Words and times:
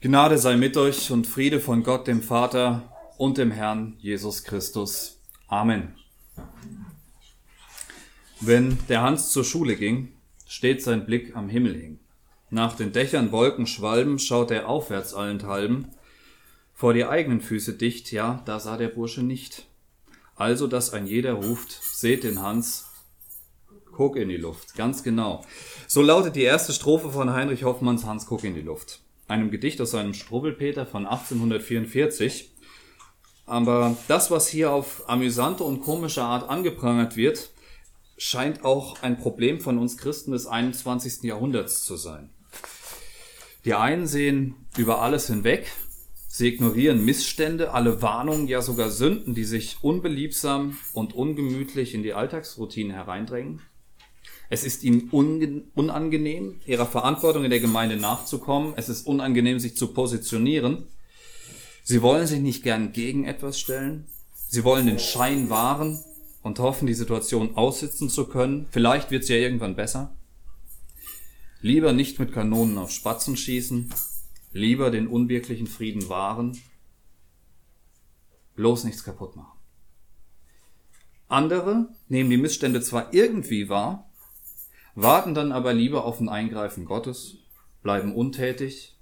Gnade 0.00 0.38
sei 0.38 0.56
mit 0.56 0.76
euch 0.76 1.10
und 1.10 1.26
Friede 1.26 1.58
von 1.58 1.82
Gott, 1.82 2.06
dem 2.06 2.22
Vater 2.22 2.92
und 3.16 3.36
dem 3.36 3.50
Herrn 3.50 3.96
Jesus 3.98 4.44
Christus. 4.44 5.20
Amen. 5.48 5.92
Wenn 8.40 8.78
der 8.88 9.02
Hans 9.02 9.32
zur 9.32 9.42
Schule 9.42 9.74
ging, 9.74 10.12
steht 10.46 10.84
sein 10.84 11.04
Blick 11.04 11.34
am 11.34 11.48
Himmel 11.48 11.74
hing. 11.74 11.98
Nach 12.48 12.76
den 12.76 12.92
Dächern 12.92 13.32
Wolken 13.32 13.66
schwalben, 13.66 14.20
schaut 14.20 14.52
er 14.52 14.68
aufwärts 14.68 15.14
allenthalben. 15.14 15.88
Vor 16.74 16.94
die 16.94 17.04
eigenen 17.04 17.40
Füße 17.40 17.72
dicht, 17.72 18.12
ja, 18.12 18.40
da 18.44 18.60
sah 18.60 18.76
der 18.76 18.90
Bursche 18.90 19.24
nicht. 19.24 19.66
Also, 20.36 20.68
dass 20.68 20.92
ein 20.92 21.08
jeder 21.08 21.32
ruft, 21.32 21.72
seht 21.72 22.22
den 22.22 22.40
Hans, 22.40 22.86
guck 23.90 24.14
in 24.14 24.28
die 24.28 24.36
Luft, 24.36 24.76
ganz 24.76 25.02
genau. 25.02 25.44
So 25.88 26.02
lautet 26.02 26.36
die 26.36 26.44
erste 26.44 26.72
Strophe 26.72 27.10
von 27.10 27.32
Heinrich 27.32 27.64
Hoffmanns 27.64 28.04
Hans 28.04 28.26
guck 28.26 28.44
in 28.44 28.54
die 28.54 28.60
Luft 28.60 29.00
einem 29.28 29.50
Gedicht 29.50 29.80
aus 29.80 29.92
seinem 29.92 30.14
Strubbelpeter 30.14 30.86
von 30.86 31.06
1844. 31.06 32.50
Aber 33.46 33.96
das, 34.08 34.30
was 34.30 34.48
hier 34.48 34.72
auf 34.72 35.08
amüsante 35.08 35.64
und 35.64 35.80
komische 35.80 36.22
Art 36.22 36.48
angeprangert 36.48 37.16
wird, 37.16 37.50
scheint 38.18 38.64
auch 38.64 39.02
ein 39.02 39.16
Problem 39.16 39.60
von 39.60 39.78
uns 39.78 39.96
Christen 39.96 40.32
des 40.32 40.46
21. 40.46 41.22
Jahrhunderts 41.22 41.84
zu 41.84 41.96
sein. 41.96 42.30
Die 43.64 43.74
einen 43.74 44.06
sehen 44.06 44.54
über 44.76 45.00
alles 45.00 45.28
hinweg, 45.28 45.70
sie 46.26 46.48
ignorieren 46.48 47.04
Missstände, 47.04 47.72
alle 47.72 48.02
Warnungen, 48.02 48.48
ja 48.48 48.60
sogar 48.60 48.90
Sünden, 48.90 49.34
die 49.34 49.44
sich 49.44 49.78
unbeliebsam 49.82 50.76
und 50.92 51.14
ungemütlich 51.14 51.94
in 51.94 52.02
die 52.02 52.14
Alltagsroutine 52.14 52.94
hereindrängen. 52.94 53.60
Es 54.50 54.64
ist 54.64 54.82
ihnen 54.82 55.10
unangenehm, 55.74 56.60
ihrer 56.64 56.86
Verantwortung 56.86 57.44
in 57.44 57.50
der 57.50 57.60
Gemeinde 57.60 57.96
nachzukommen. 57.96 58.72
Es 58.76 58.88
ist 58.88 59.06
unangenehm, 59.06 59.58
sich 59.58 59.76
zu 59.76 59.88
positionieren. 59.88 60.86
Sie 61.84 62.02
wollen 62.02 62.26
sich 62.26 62.40
nicht 62.40 62.62
gern 62.62 62.92
gegen 62.92 63.24
etwas 63.24 63.60
stellen. 63.60 64.06
Sie 64.48 64.64
wollen 64.64 64.86
den 64.86 64.98
Schein 64.98 65.50
wahren 65.50 66.02
und 66.42 66.58
hoffen, 66.58 66.86
die 66.86 66.94
Situation 66.94 67.56
aussitzen 67.56 68.08
zu 68.08 68.26
können. 68.26 68.66
Vielleicht 68.70 69.10
wird 69.10 69.24
es 69.24 69.28
ja 69.28 69.36
irgendwann 69.36 69.76
besser. 69.76 70.14
Lieber 71.60 71.92
nicht 71.92 72.18
mit 72.18 72.32
Kanonen 72.32 72.78
auf 72.78 72.90
Spatzen 72.90 73.36
schießen. 73.36 73.92
Lieber 74.52 74.90
den 74.90 75.08
unwirklichen 75.08 75.66
Frieden 75.66 76.08
wahren. 76.08 76.58
Bloß 78.56 78.84
nichts 78.84 79.04
kaputt 79.04 79.36
machen. 79.36 79.58
Andere 81.28 81.90
nehmen 82.08 82.30
die 82.30 82.38
Missstände 82.38 82.80
zwar 82.80 83.12
irgendwie 83.12 83.68
wahr, 83.68 84.07
warten 85.02 85.32
dann 85.32 85.52
aber 85.52 85.72
lieber 85.72 86.04
auf 86.04 86.20
ein 86.20 86.28
Eingreifen 86.28 86.84
Gottes, 86.84 87.36
bleiben 87.82 88.14
untätig. 88.14 88.96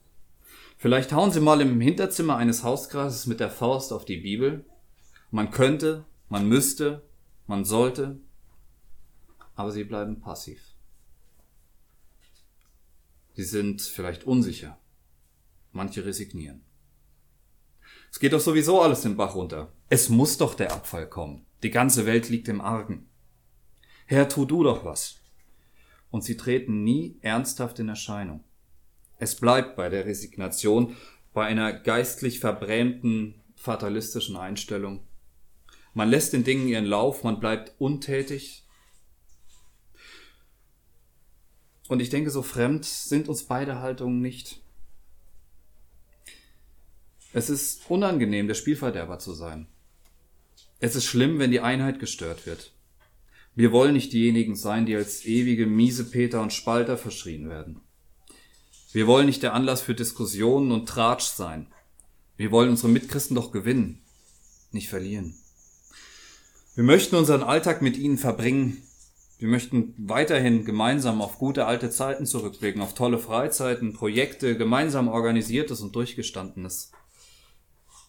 Vielleicht 0.76 1.12
hauen 1.12 1.32
sie 1.32 1.40
mal 1.40 1.62
im 1.62 1.80
Hinterzimmer 1.80 2.36
eines 2.36 2.62
Hauskreises 2.62 3.26
mit 3.26 3.40
der 3.40 3.50
Faust 3.50 3.92
auf 3.92 4.04
die 4.04 4.18
Bibel. 4.18 4.66
Man 5.30 5.50
könnte, 5.50 6.04
man 6.28 6.46
müsste, 6.46 7.02
man 7.46 7.64
sollte, 7.64 8.20
aber 9.54 9.72
sie 9.72 9.84
bleiben 9.84 10.20
passiv. 10.20 10.60
Sie 13.32 13.44
sind 13.44 13.80
vielleicht 13.80 14.24
unsicher. 14.24 14.78
Manche 15.72 16.04
resignieren. 16.04 16.62
Es 18.10 18.20
geht 18.20 18.32
doch 18.32 18.40
sowieso 18.40 18.80
alles 18.82 19.02
den 19.02 19.16
Bach 19.16 19.34
runter. 19.34 19.72
Es 19.88 20.08
muss 20.08 20.36
doch 20.36 20.54
der 20.54 20.72
Abfall 20.72 21.08
kommen. 21.08 21.46
Die 21.62 21.70
ganze 21.70 22.06
Welt 22.06 22.28
liegt 22.28 22.48
im 22.48 22.60
Argen. 22.60 23.08
Herr, 24.06 24.28
tu 24.28 24.44
du 24.44 24.62
doch 24.62 24.84
was 24.84 25.20
und 26.16 26.22
sie 26.22 26.38
treten 26.38 26.82
nie 26.82 27.18
ernsthaft 27.20 27.78
in 27.78 27.90
Erscheinung. 27.90 28.42
Es 29.18 29.34
bleibt 29.34 29.76
bei 29.76 29.90
der 29.90 30.06
Resignation, 30.06 30.96
bei 31.34 31.44
einer 31.44 31.74
geistlich 31.74 32.40
verbrämten, 32.40 33.34
fatalistischen 33.54 34.34
Einstellung. 34.34 35.06
Man 35.92 36.08
lässt 36.08 36.32
den 36.32 36.42
Dingen 36.42 36.68
ihren 36.68 36.86
Lauf, 36.86 37.22
man 37.22 37.38
bleibt 37.38 37.78
untätig. 37.78 38.64
Und 41.88 42.00
ich 42.00 42.08
denke, 42.08 42.30
so 42.30 42.40
fremd 42.40 42.86
sind 42.86 43.28
uns 43.28 43.42
beide 43.42 43.80
Haltungen 43.80 44.22
nicht. 44.22 44.62
Es 47.34 47.50
ist 47.50 47.90
unangenehm, 47.90 48.46
der 48.46 48.54
Spielverderber 48.54 49.18
zu 49.18 49.34
sein. 49.34 49.66
Es 50.80 50.96
ist 50.96 51.04
schlimm, 51.04 51.38
wenn 51.38 51.50
die 51.50 51.60
Einheit 51.60 52.00
gestört 52.00 52.46
wird. 52.46 52.72
Wir 53.56 53.72
wollen 53.72 53.94
nicht 53.94 54.12
diejenigen 54.12 54.54
sein, 54.54 54.84
die 54.84 54.94
als 54.94 55.24
ewige 55.24 55.64
Miesepeter 55.64 56.42
und 56.42 56.52
Spalter 56.52 56.98
verschrien 56.98 57.48
werden. 57.48 57.80
Wir 58.92 59.06
wollen 59.06 59.24
nicht 59.24 59.42
der 59.42 59.54
Anlass 59.54 59.80
für 59.80 59.94
Diskussionen 59.94 60.70
und 60.72 60.86
Tratsch 60.86 61.24
sein. 61.24 61.66
Wir 62.36 62.50
wollen 62.50 62.68
unsere 62.68 62.90
Mitchristen 62.90 63.34
doch 63.34 63.52
gewinnen, 63.52 64.02
nicht 64.72 64.90
verlieren. 64.90 65.34
Wir 66.74 66.84
möchten 66.84 67.16
unseren 67.16 67.42
Alltag 67.42 67.80
mit 67.80 67.96
ihnen 67.96 68.18
verbringen. 68.18 68.82
Wir 69.38 69.48
möchten 69.48 69.94
weiterhin 69.96 70.66
gemeinsam 70.66 71.22
auf 71.22 71.38
gute 71.38 71.64
alte 71.64 71.88
Zeiten 71.88 72.26
zurückblicken, 72.26 72.82
auf 72.82 72.94
tolle 72.94 73.18
Freizeiten, 73.18 73.94
Projekte, 73.94 74.58
gemeinsam 74.58 75.08
organisiertes 75.08 75.80
und 75.80 75.96
durchgestandenes. 75.96 76.92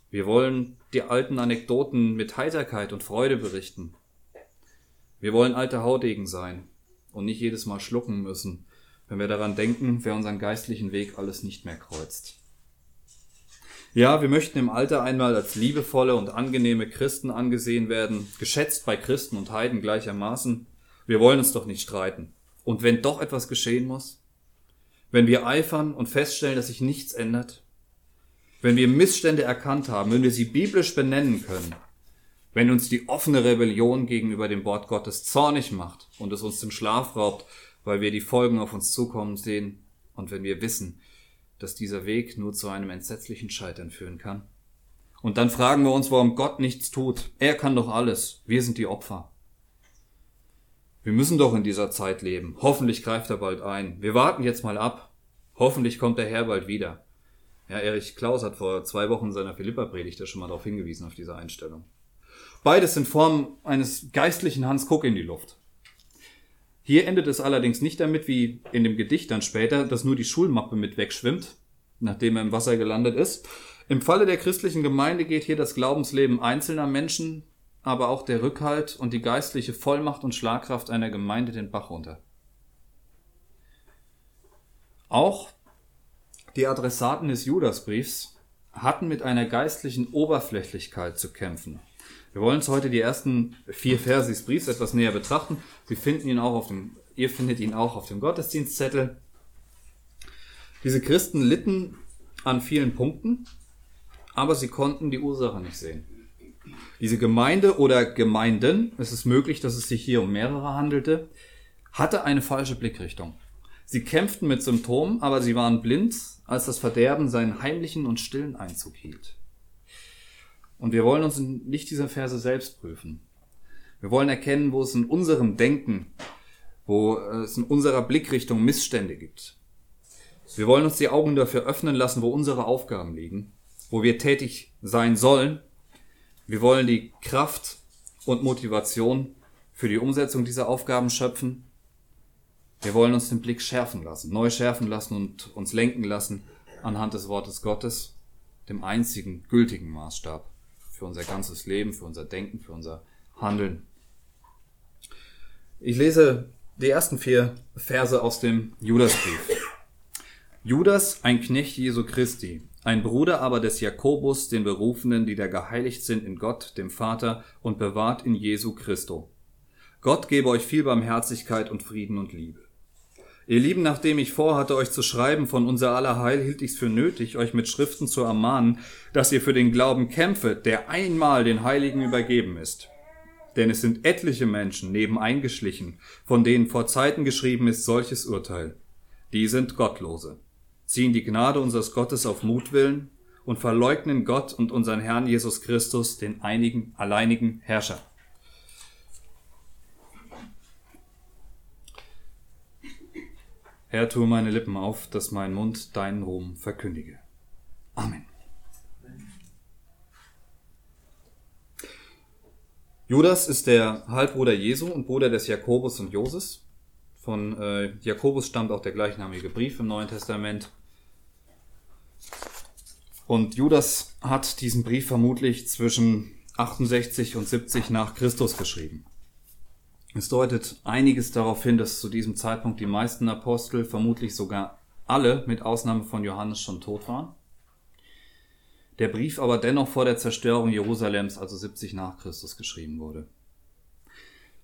Wir 0.10 0.26
wollen 0.26 0.76
die 0.92 1.04
alten 1.04 1.40
Anekdoten 1.40 2.16
mit 2.16 2.36
Heiterkeit 2.36 2.92
und 2.92 3.04
Freude 3.04 3.38
berichten. 3.38 3.94
Wir 5.20 5.34
wollen 5.34 5.56
alte 5.56 5.84
Haudegen 5.84 6.28
sein 6.28 6.68
und 7.12 7.26
nicht 7.26 7.40
jedes 7.40 7.66
Mal 7.66 7.80
schlucken 7.80 8.22
müssen, 8.22 8.66
wenn 9.08 9.20
wir 9.20 9.28
daran 9.28 9.56
denken, 9.56 10.04
wer 10.04 10.14
unseren 10.14 10.40
geistlichen 10.40 10.92
Weg 10.92 11.18
alles 11.18 11.44
nicht 11.44 11.66
mehr 11.66 11.78
kreuzt. 11.78 12.40
Ja, 13.94 14.22
wir 14.22 14.30
möchten 14.30 14.60
im 14.60 14.70
Alter 14.70 15.02
einmal 15.02 15.36
als 15.36 15.56
liebevolle 15.56 16.16
und 16.16 16.30
angenehme 16.30 16.88
Christen 16.88 17.32
angesehen 17.32 17.90
werden, 17.90 18.28
geschätzt 18.38 18.86
bei 18.86 18.96
Christen 18.96 19.38
und 19.38 19.52
Heiden 19.52 19.82
gleichermaßen. 19.82 20.68
Wir 21.08 21.20
wollen 21.20 21.40
uns 21.40 21.52
doch 21.52 21.66
nicht 21.66 21.82
streiten. 21.82 22.34
Und 22.64 22.84
wenn 22.84 23.02
doch 23.02 23.22
etwas 23.22 23.48
geschehen 23.48 23.88
muss, 23.88 24.22
wenn 25.10 25.26
wir 25.26 25.48
eifern 25.48 25.94
und 25.96 26.10
feststellen, 26.10 26.58
dass 26.58 26.68
sich 26.68 26.82
nichts 26.82 27.14
ändert, 27.14 27.64
wenn 28.62 28.76
wir 28.76 28.88
Missstände 28.88 29.44
erkannt 29.44 29.90
haben, 29.90 30.12
wenn 30.12 30.24
wir 30.24 30.32
sie 30.32 30.46
biblisch 30.46 30.94
benennen 30.94 31.44
können, 31.44 31.74
wenn 32.58 32.72
uns 32.72 32.90
die 32.90 33.08
offene 33.08 33.44
Rebellion 33.44 34.08
gegenüber 34.08 34.48
dem 34.48 34.66
Wort 34.66 34.88
Gottes 34.88 35.24
zornig 35.24 35.72
macht 35.72 36.10
und 36.18 36.34
es 36.34 36.42
uns 36.42 36.60
den 36.60 36.72
Schlaf 36.72 37.16
raubt, 37.16 37.46
weil 37.84 38.02
wir 38.02 38.10
die 38.10 38.20
Folgen 38.20 38.58
auf 38.58 38.74
uns 38.74 38.92
zukommen 38.92 39.38
sehen 39.38 39.86
und 40.16 40.32
wenn 40.32 40.42
wir 40.42 40.60
wissen, 40.60 41.00
dass 41.60 41.76
dieser 41.76 42.08
Weg 42.08 42.36
nur 42.40 42.54
zu 42.54 42.70
einem 42.70 42.90
entsetzlichen 42.90 43.52
Scheitern 43.52 43.92
führen 43.92 44.18
kann. 44.18 44.48
Und 45.22 45.38
dann 45.38 45.52
fragen 45.52 45.84
wir 45.84 45.92
uns, 45.92 46.10
warum 46.10 46.34
Gott 46.34 46.60
nichts 46.60 46.90
tut. 46.90 47.30
Er 47.38 47.54
kann 47.54 47.76
doch 47.76 47.90
alles. 47.90 48.42
Wir 48.48 48.64
sind 48.64 48.80
die 48.80 48.88
Opfer. 48.88 49.32
Wir 51.04 51.14
müssen 51.14 51.38
doch 51.38 51.54
in 51.54 51.64
dieser 51.64 51.92
Zeit 51.92 52.24
leben. 52.24 52.58
Hoffentlich 52.60 53.04
greift 53.04 53.30
er 53.30 53.38
bald 53.38 53.62
ein. 53.62 54.02
Wir 54.02 54.16
warten 54.16 54.42
jetzt 54.42 54.64
mal 54.64 54.80
ab. 54.80 55.14
Hoffentlich 55.54 56.00
kommt 56.00 56.18
der 56.18 56.28
Herr 56.28 56.46
bald 56.46 56.68
wieder. 56.68 57.06
Ja, 57.70 57.78
Erich 57.78 58.16
Klaus 58.16 58.42
hat 58.42 58.56
vor 58.56 58.84
zwei 58.84 59.10
Wochen 59.10 59.28
in 59.28 59.34
seiner 59.34 59.54
Philippa-Predigt 59.54 60.20
ja 60.20 60.26
schon 60.26 60.40
mal 60.40 60.48
darauf 60.48 60.64
hingewiesen, 60.64 61.06
auf 61.06 61.14
diese 61.14 61.36
Einstellung. 61.36 61.84
Beides 62.64 62.98
in 62.98 63.06
Form 63.06 63.58
eines 63.64 64.12
geistlichen 64.12 64.66
Hans 64.66 64.88
Kuck 64.88 65.04
in 65.04 65.16
die 65.16 65.22
Luft. 65.22 65.58
Hier 66.84 67.06
endet 67.06 67.28
es 67.28 67.42
allerdings 67.42 67.82
nicht 67.82 68.00
damit, 68.00 68.28
wie 68.28 68.62
in 68.72 68.84
dem 68.84 68.96
Gedicht 68.96 69.30
dann 69.32 69.42
später, 69.42 69.86
dass 69.86 70.04
nur 70.04 70.16
die 70.16 70.24
Schulmappe 70.24 70.76
mit 70.76 70.98
wegschwimmt, 70.98 71.56
nachdem 72.00 72.38
er 72.38 72.44
im 72.44 72.52
Wasser 72.52 72.78
gelandet 72.78 73.16
ist. 73.16 73.48
Im 73.90 74.02
Falle 74.02 74.26
der 74.26 74.38
christlichen 74.38 74.84
Gemeinde 74.84 75.26
geht 75.26 75.44
hier 75.44 75.56
das 75.56 75.76
Glaubensleben 75.76 76.42
einzelner 76.42 76.88
Menschen, 76.88 77.44
aber 77.84 78.10
auch 78.10 78.24
der 78.24 78.42
Rückhalt 78.42 78.98
und 78.98 79.14
die 79.14 79.22
geistliche 79.22 79.74
Vollmacht 79.74 80.24
und 80.24 80.36
Schlagkraft 80.36 80.90
einer 80.90 81.10
Gemeinde 81.10 81.52
den 81.52 81.72
Bach 81.72 81.90
runter. 81.90 82.22
Auch 85.10 85.50
die 86.58 86.68
Adressaten 86.68 87.30
des 87.30 87.46
Judasbriefs 87.46 88.36
hatten 88.74 89.08
mit 89.08 89.22
einer 89.22 89.46
geistlichen 89.46 90.08
Oberflächlichkeit 90.08 91.18
zu 91.18 91.32
kämpfen. 91.32 91.80
Wir 92.38 92.44
wollen 92.44 92.58
uns 92.58 92.68
heute 92.68 92.92
die 92.92 93.00
ersten 93.00 93.56
vier 93.66 93.98
Verse 93.98 94.30
des 94.30 94.46
Briefs 94.46 94.68
etwas 94.68 94.94
näher 94.94 95.12
betrachten. 95.12 95.58
Sie 95.86 95.96
finden 95.96 96.28
ihn 96.28 96.38
auch 96.38 96.54
auf 96.54 96.68
dem, 96.68 96.92
ihr 97.16 97.32
findet 97.32 97.60
ihn 97.60 97.74
auch 97.74 97.96
auf 97.96 98.10
dem 98.10 98.20
Gottesdienstzettel. 98.20 99.18
Diese 100.84 101.02
Christen 101.02 101.42
litten 101.42 101.96
an 102.44 102.62
vielen 102.62 102.94
Punkten, 102.94 103.48
aber 104.36 104.54
sie 104.54 104.68
konnten 104.68 105.10
die 105.10 105.18
Ursache 105.18 105.60
nicht 105.60 105.78
sehen. 105.78 106.06
Diese 107.00 107.18
Gemeinde 107.18 107.80
oder 107.80 108.06
Gemeinden, 108.06 108.92
es 109.00 109.12
ist 109.12 109.26
möglich, 109.26 109.60
dass 109.60 109.74
es 109.74 109.90
sich 109.90 110.06
hier 110.06 110.22
um 110.22 110.32
mehrere 110.32 110.76
handelte, 110.76 111.32
hatte 111.92 112.24
eine 112.24 112.44
falsche 112.44 112.76
Blickrichtung. 112.76 113.34
Sie 113.86 114.04
kämpften 114.04 114.48
mit 114.48 114.62
Symptomen, 114.62 115.24
aber 115.24 115.42
sie 115.42 115.56
waren 115.56 115.82
blind, 115.82 116.14
als 116.46 116.68
das 116.68 116.78
Verderben 116.78 117.30
seinen 117.30 117.64
heimlichen 117.64 118.06
und 118.06 118.20
stillen 118.20 118.56
Einzug 118.56 118.96
hielt. 118.96 119.37
Und 120.80 120.92
wir 120.92 121.04
wollen 121.04 121.24
uns 121.24 121.38
in 121.38 121.70
Licht 121.70 121.90
dieser 121.90 122.08
Verse 122.08 122.38
selbst 122.38 122.80
prüfen. 122.80 123.22
Wir 124.00 124.12
wollen 124.12 124.30
erkennen, 124.30 124.72
wo 124.72 124.82
es 124.82 124.94
in 124.94 125.06
unserem 125.06 125.58
Denken, 125.58 126.12
wo 126.86 127.18
es 127.18 127.58
in 127.58 127.64
unserer 127.64 128.04
Blickrichtung 128.04 128.64
Missstände 128.64 129.18
gibt. 129.18 129.58
Wir 130.56 130.68
wollen 130.68 130.86
uns 130.86 130.98
die 130.98 131.10
Augen 131.10 131.36
dafür 131.36 131.64
öffnen 131.64 131.96
lassen, 131.96 132.22
wo 132.22 132.30
unsere 132.30 132.66
Aufgaben 132.66 133.16
liegen, 133.16 133.54
wo 133.90 134.04
wir 134.04 134.18
tätig 134.18 134.74
sein 134.82 135.16
sollen. 135.16 135.62
Wir 136.46 136.62
wollen 136.62 136.88
die 136.88 137.12
Kraft 137.22 137.80
und 138.26 138.44
Motivation 138.44 139.36
für 139.74 139.90
die 139.90 139.98
Umsetzung 139.98 140.46
dieser 140.46 140.70
Aufgaben 140.70 141.10
schöpfen. 141.10 141.66
Wir 142.82 142.94
wollen 142.94 143.14
uns 143.14 143.30
den 143.30 143.42
Blick 143.42 143.62
schärfen 143.62 144.04
lassen, 144.04 144.32
neu 144.32 144.50
schärfen 144.50 144.88
lassen 144.88 145.16
und 145.16 145.56
uns 145.56 145.74
lenken 145.74 146.04
lassen 146.04 146.44
anhand 146.84 147.16
des 147.16 147.28
Wortes 147.28 147.64
Gottes, 147.64 148.16
dem 148.70 148.84
einzigen 148.84 149.44
gültigen 149.50 149.90
Maßstab 149.90 150.50
für 150.98 151.06
unser 151.06 151.24
ganzes 151.24 151.66
Leben, 151.66 151.94
für 151.94 152.06
unser 152.06 152.26
Denken, 152.26 152.60
für 152.60 152.72
unser 152.72 153.04
Handeln. 153.40 153.84
Ich 155.80 155.98
lese 155.98 156.50
die 156.78 156.90
ersten 156.90 157.20
vier 157.20 157.56
Verse 157.76 158.22
aus 158.22 158.40
dem 158.40 158.74
Judasbrief. 158.80 159.48
Judas, 160.64 161.24
ein 161.24 161.40
Knecht 161.40 161.78
Jesu 161.78 162.04
Christi, 162.04 162.62
ein 162.84 163.04
Bruder 163.04 163.42
aber 163.42 163.60
des 163.60 163.80
Jakobus, 163.80 164.50
den 164.50 164.64
Berufenen, 164.64 165.26
die 165.26 165.36
da 165.36 165.48
geheiligt 165.48 166.04
sind 166.04 166.26
in 166.26 166.38
Gott, 166.38 166.78
dem 166.78 166.90
Vater, 166.90 167.44
und 167.62 167.78
bewahrt 167.78 168.26
in 168.26 168.36
Jesu 168.36 168.74
Christo. 168.74 169.30
Gott 170.02 170.28
gebe 170.28 170.50
euch 170.50 170.64
viel 170.64 170.84
Barmherzigkeit 170.84 171.70
und 171.70 171.84
Frieden 171.84 172.18
und 172.18 172.34
Liebe. 172.34 172.67
Ihr 173.48 173.60
Lieben, 173.60 173.82
nachdem 173.82 174.20
ich 174.20 174.34
vorhatte, 174.34 174.76
euch 174.76 174.92
zu 174.92 175.02
schreiben 175.02 175.48
von 175.48 175.68
unser 175.68 175.92
aller 175.92 176.20
Heil, 176.20 176.44
hielt 176.44 176.62
ich's 176.62 176.78
für 176.78 176.90
nötig, 176.90 177.38
euch 177.38 177.54
mit 177.54 177.68
Schriften 177.68 178.08
zu 178.08 178.24
ermahnen, 178.24 178.80
dass 179.14 179.32
ihr 179.32 179.42
für 179.42 179.54
den 179.54 179.72
Glauben 179.72 180.10
kämpfet, 180.10 180.66
der 180.66 180.90
einmal 180.90 181.46
den 181.46 181.64
Heiligen 181.64 182.04
übergeben 182.04 182.58
ist. 182.58 182.90
Denn 183.56 183.70
es 183.70 183.82
sind 183.82 184.06
etliche 184.06 184.46
Menschen 184.46 184.92
neben 184.92 185.18
eingeschlichen, 185.18 186.00
von 186.26 186.44
denen 186.44 186.68
vor 186.68 186.88
Zeiten 186.88 187.24
geschrieben 187.24 187.68
ist 187.68 187.86
solches 187.86 188.26
Urteil. 188.26 188.76
Die 189.34 189.48
sind 189.48 189.76
Gottlose 189.76 190.40
ziehen 190.88 191.14
die 191.14 191.24
Gnade 191.24 191.60
unseres 191.60 191.92
Gottes 191.92 192.26
auf 192.26 192.42
Mutwillen 192.42 193.12
und 193.46 193.60
verleugnen 193.60 194.26
Gott 194.26 194.54
und 194.54 194.72
unseren 194.72 195.02
Herrn 195.02 195.28
Jesus 195.28 195.62
Christus, 195.62 196.18
den 196.18 196.42
einigen, 196.42 196.94
alleinigen 196.98 197.62
Herrscher. 197.64 198.00
Herr, 203.98 204.10
tue 204.10 204.28
meine 204.28 204.52
Lippen 204.52 204.78
auf, 204.78 205.08
dass 205.08 205.32
mein 205.32 205.56
Mund 205.56 205.98
deinen 205.98 206.22
Ruhm 206.22 206.56
verkündige. 206.56 207.18
Amen. 207.96 208.28
Judas 213.08 213.48
ist 213.48 213.66
der 213.66 214.06
Halbbruder 214.08 214.54
Jesu 214.54 214.86
und 214.86 215.08
Bruder 215.08 215.32
des 215.32 215.48
Jakobus 215.48 216.00
und 216.00 216.14
Joses. 216.14 216.64
Von 217.16 217.60
äh, 217.60 217.96
Jakobus 218.02 218.46
stammt 218.46 218.70
auch 218.70 218.82
der 218.82 218.92
gleichnamige 218.92 219.50
Brief 219.50 219.80
im 219.80 219.88
Neuen 219.88 220.08
Testament. 220.08 220.70
Und 223.26 223.56
Judas 223.56 224.16
hat 224.22 224.62
diesen 224.62 224.84
Brief 224.84 225.08
vermutlich 225.08 225.68
zwischen 225.70 226.36
68 226.56 227.36
und 227.36 227.50
70 227.50 227.90
nach 227.90 228.14
Christus 228.14 228.58
geschrieben. 228.58 229.06
Es 230.18 230.30
deutet 230.30 230.78
einiges 230.84 231.32
darauf 231.32 231.62
hin, 231.62 231.78
dass 231.78 232.00
zu 232.02 232.10
diesem 232.10 232.36
Zeitpunkt 232.36 232.80
die 232.80 232.88
meisten 232.88 233.30
Apostel, 233.30 233.86
vermutlich 233.86 234.36
sogar 234.36 234.82
alle 235.06 235.44
mit 235.46 235.62
Ausnahme 235.62 236.06
von 236.06 236.24
Johannes 236.24 236.60
schon 236.60 236.82
tot 236.82 237.08
waren. 237.08 237.36
Der 238.98 239.10
Brief 239.10 239.38
aber 239.38 239.60
dennoch 239.60 239.88
vor 239.88 240.06
der 240.06 240.18
Zerstörung 240.18 240.70
Jerusalems, 240.70 241.38
also 241.38 241.56
70 241.56 241.94
nach 241.94 242.18
Christus, 242.18 242.58
geschrieben 242.58 243.00
wurde. 243.00 243.28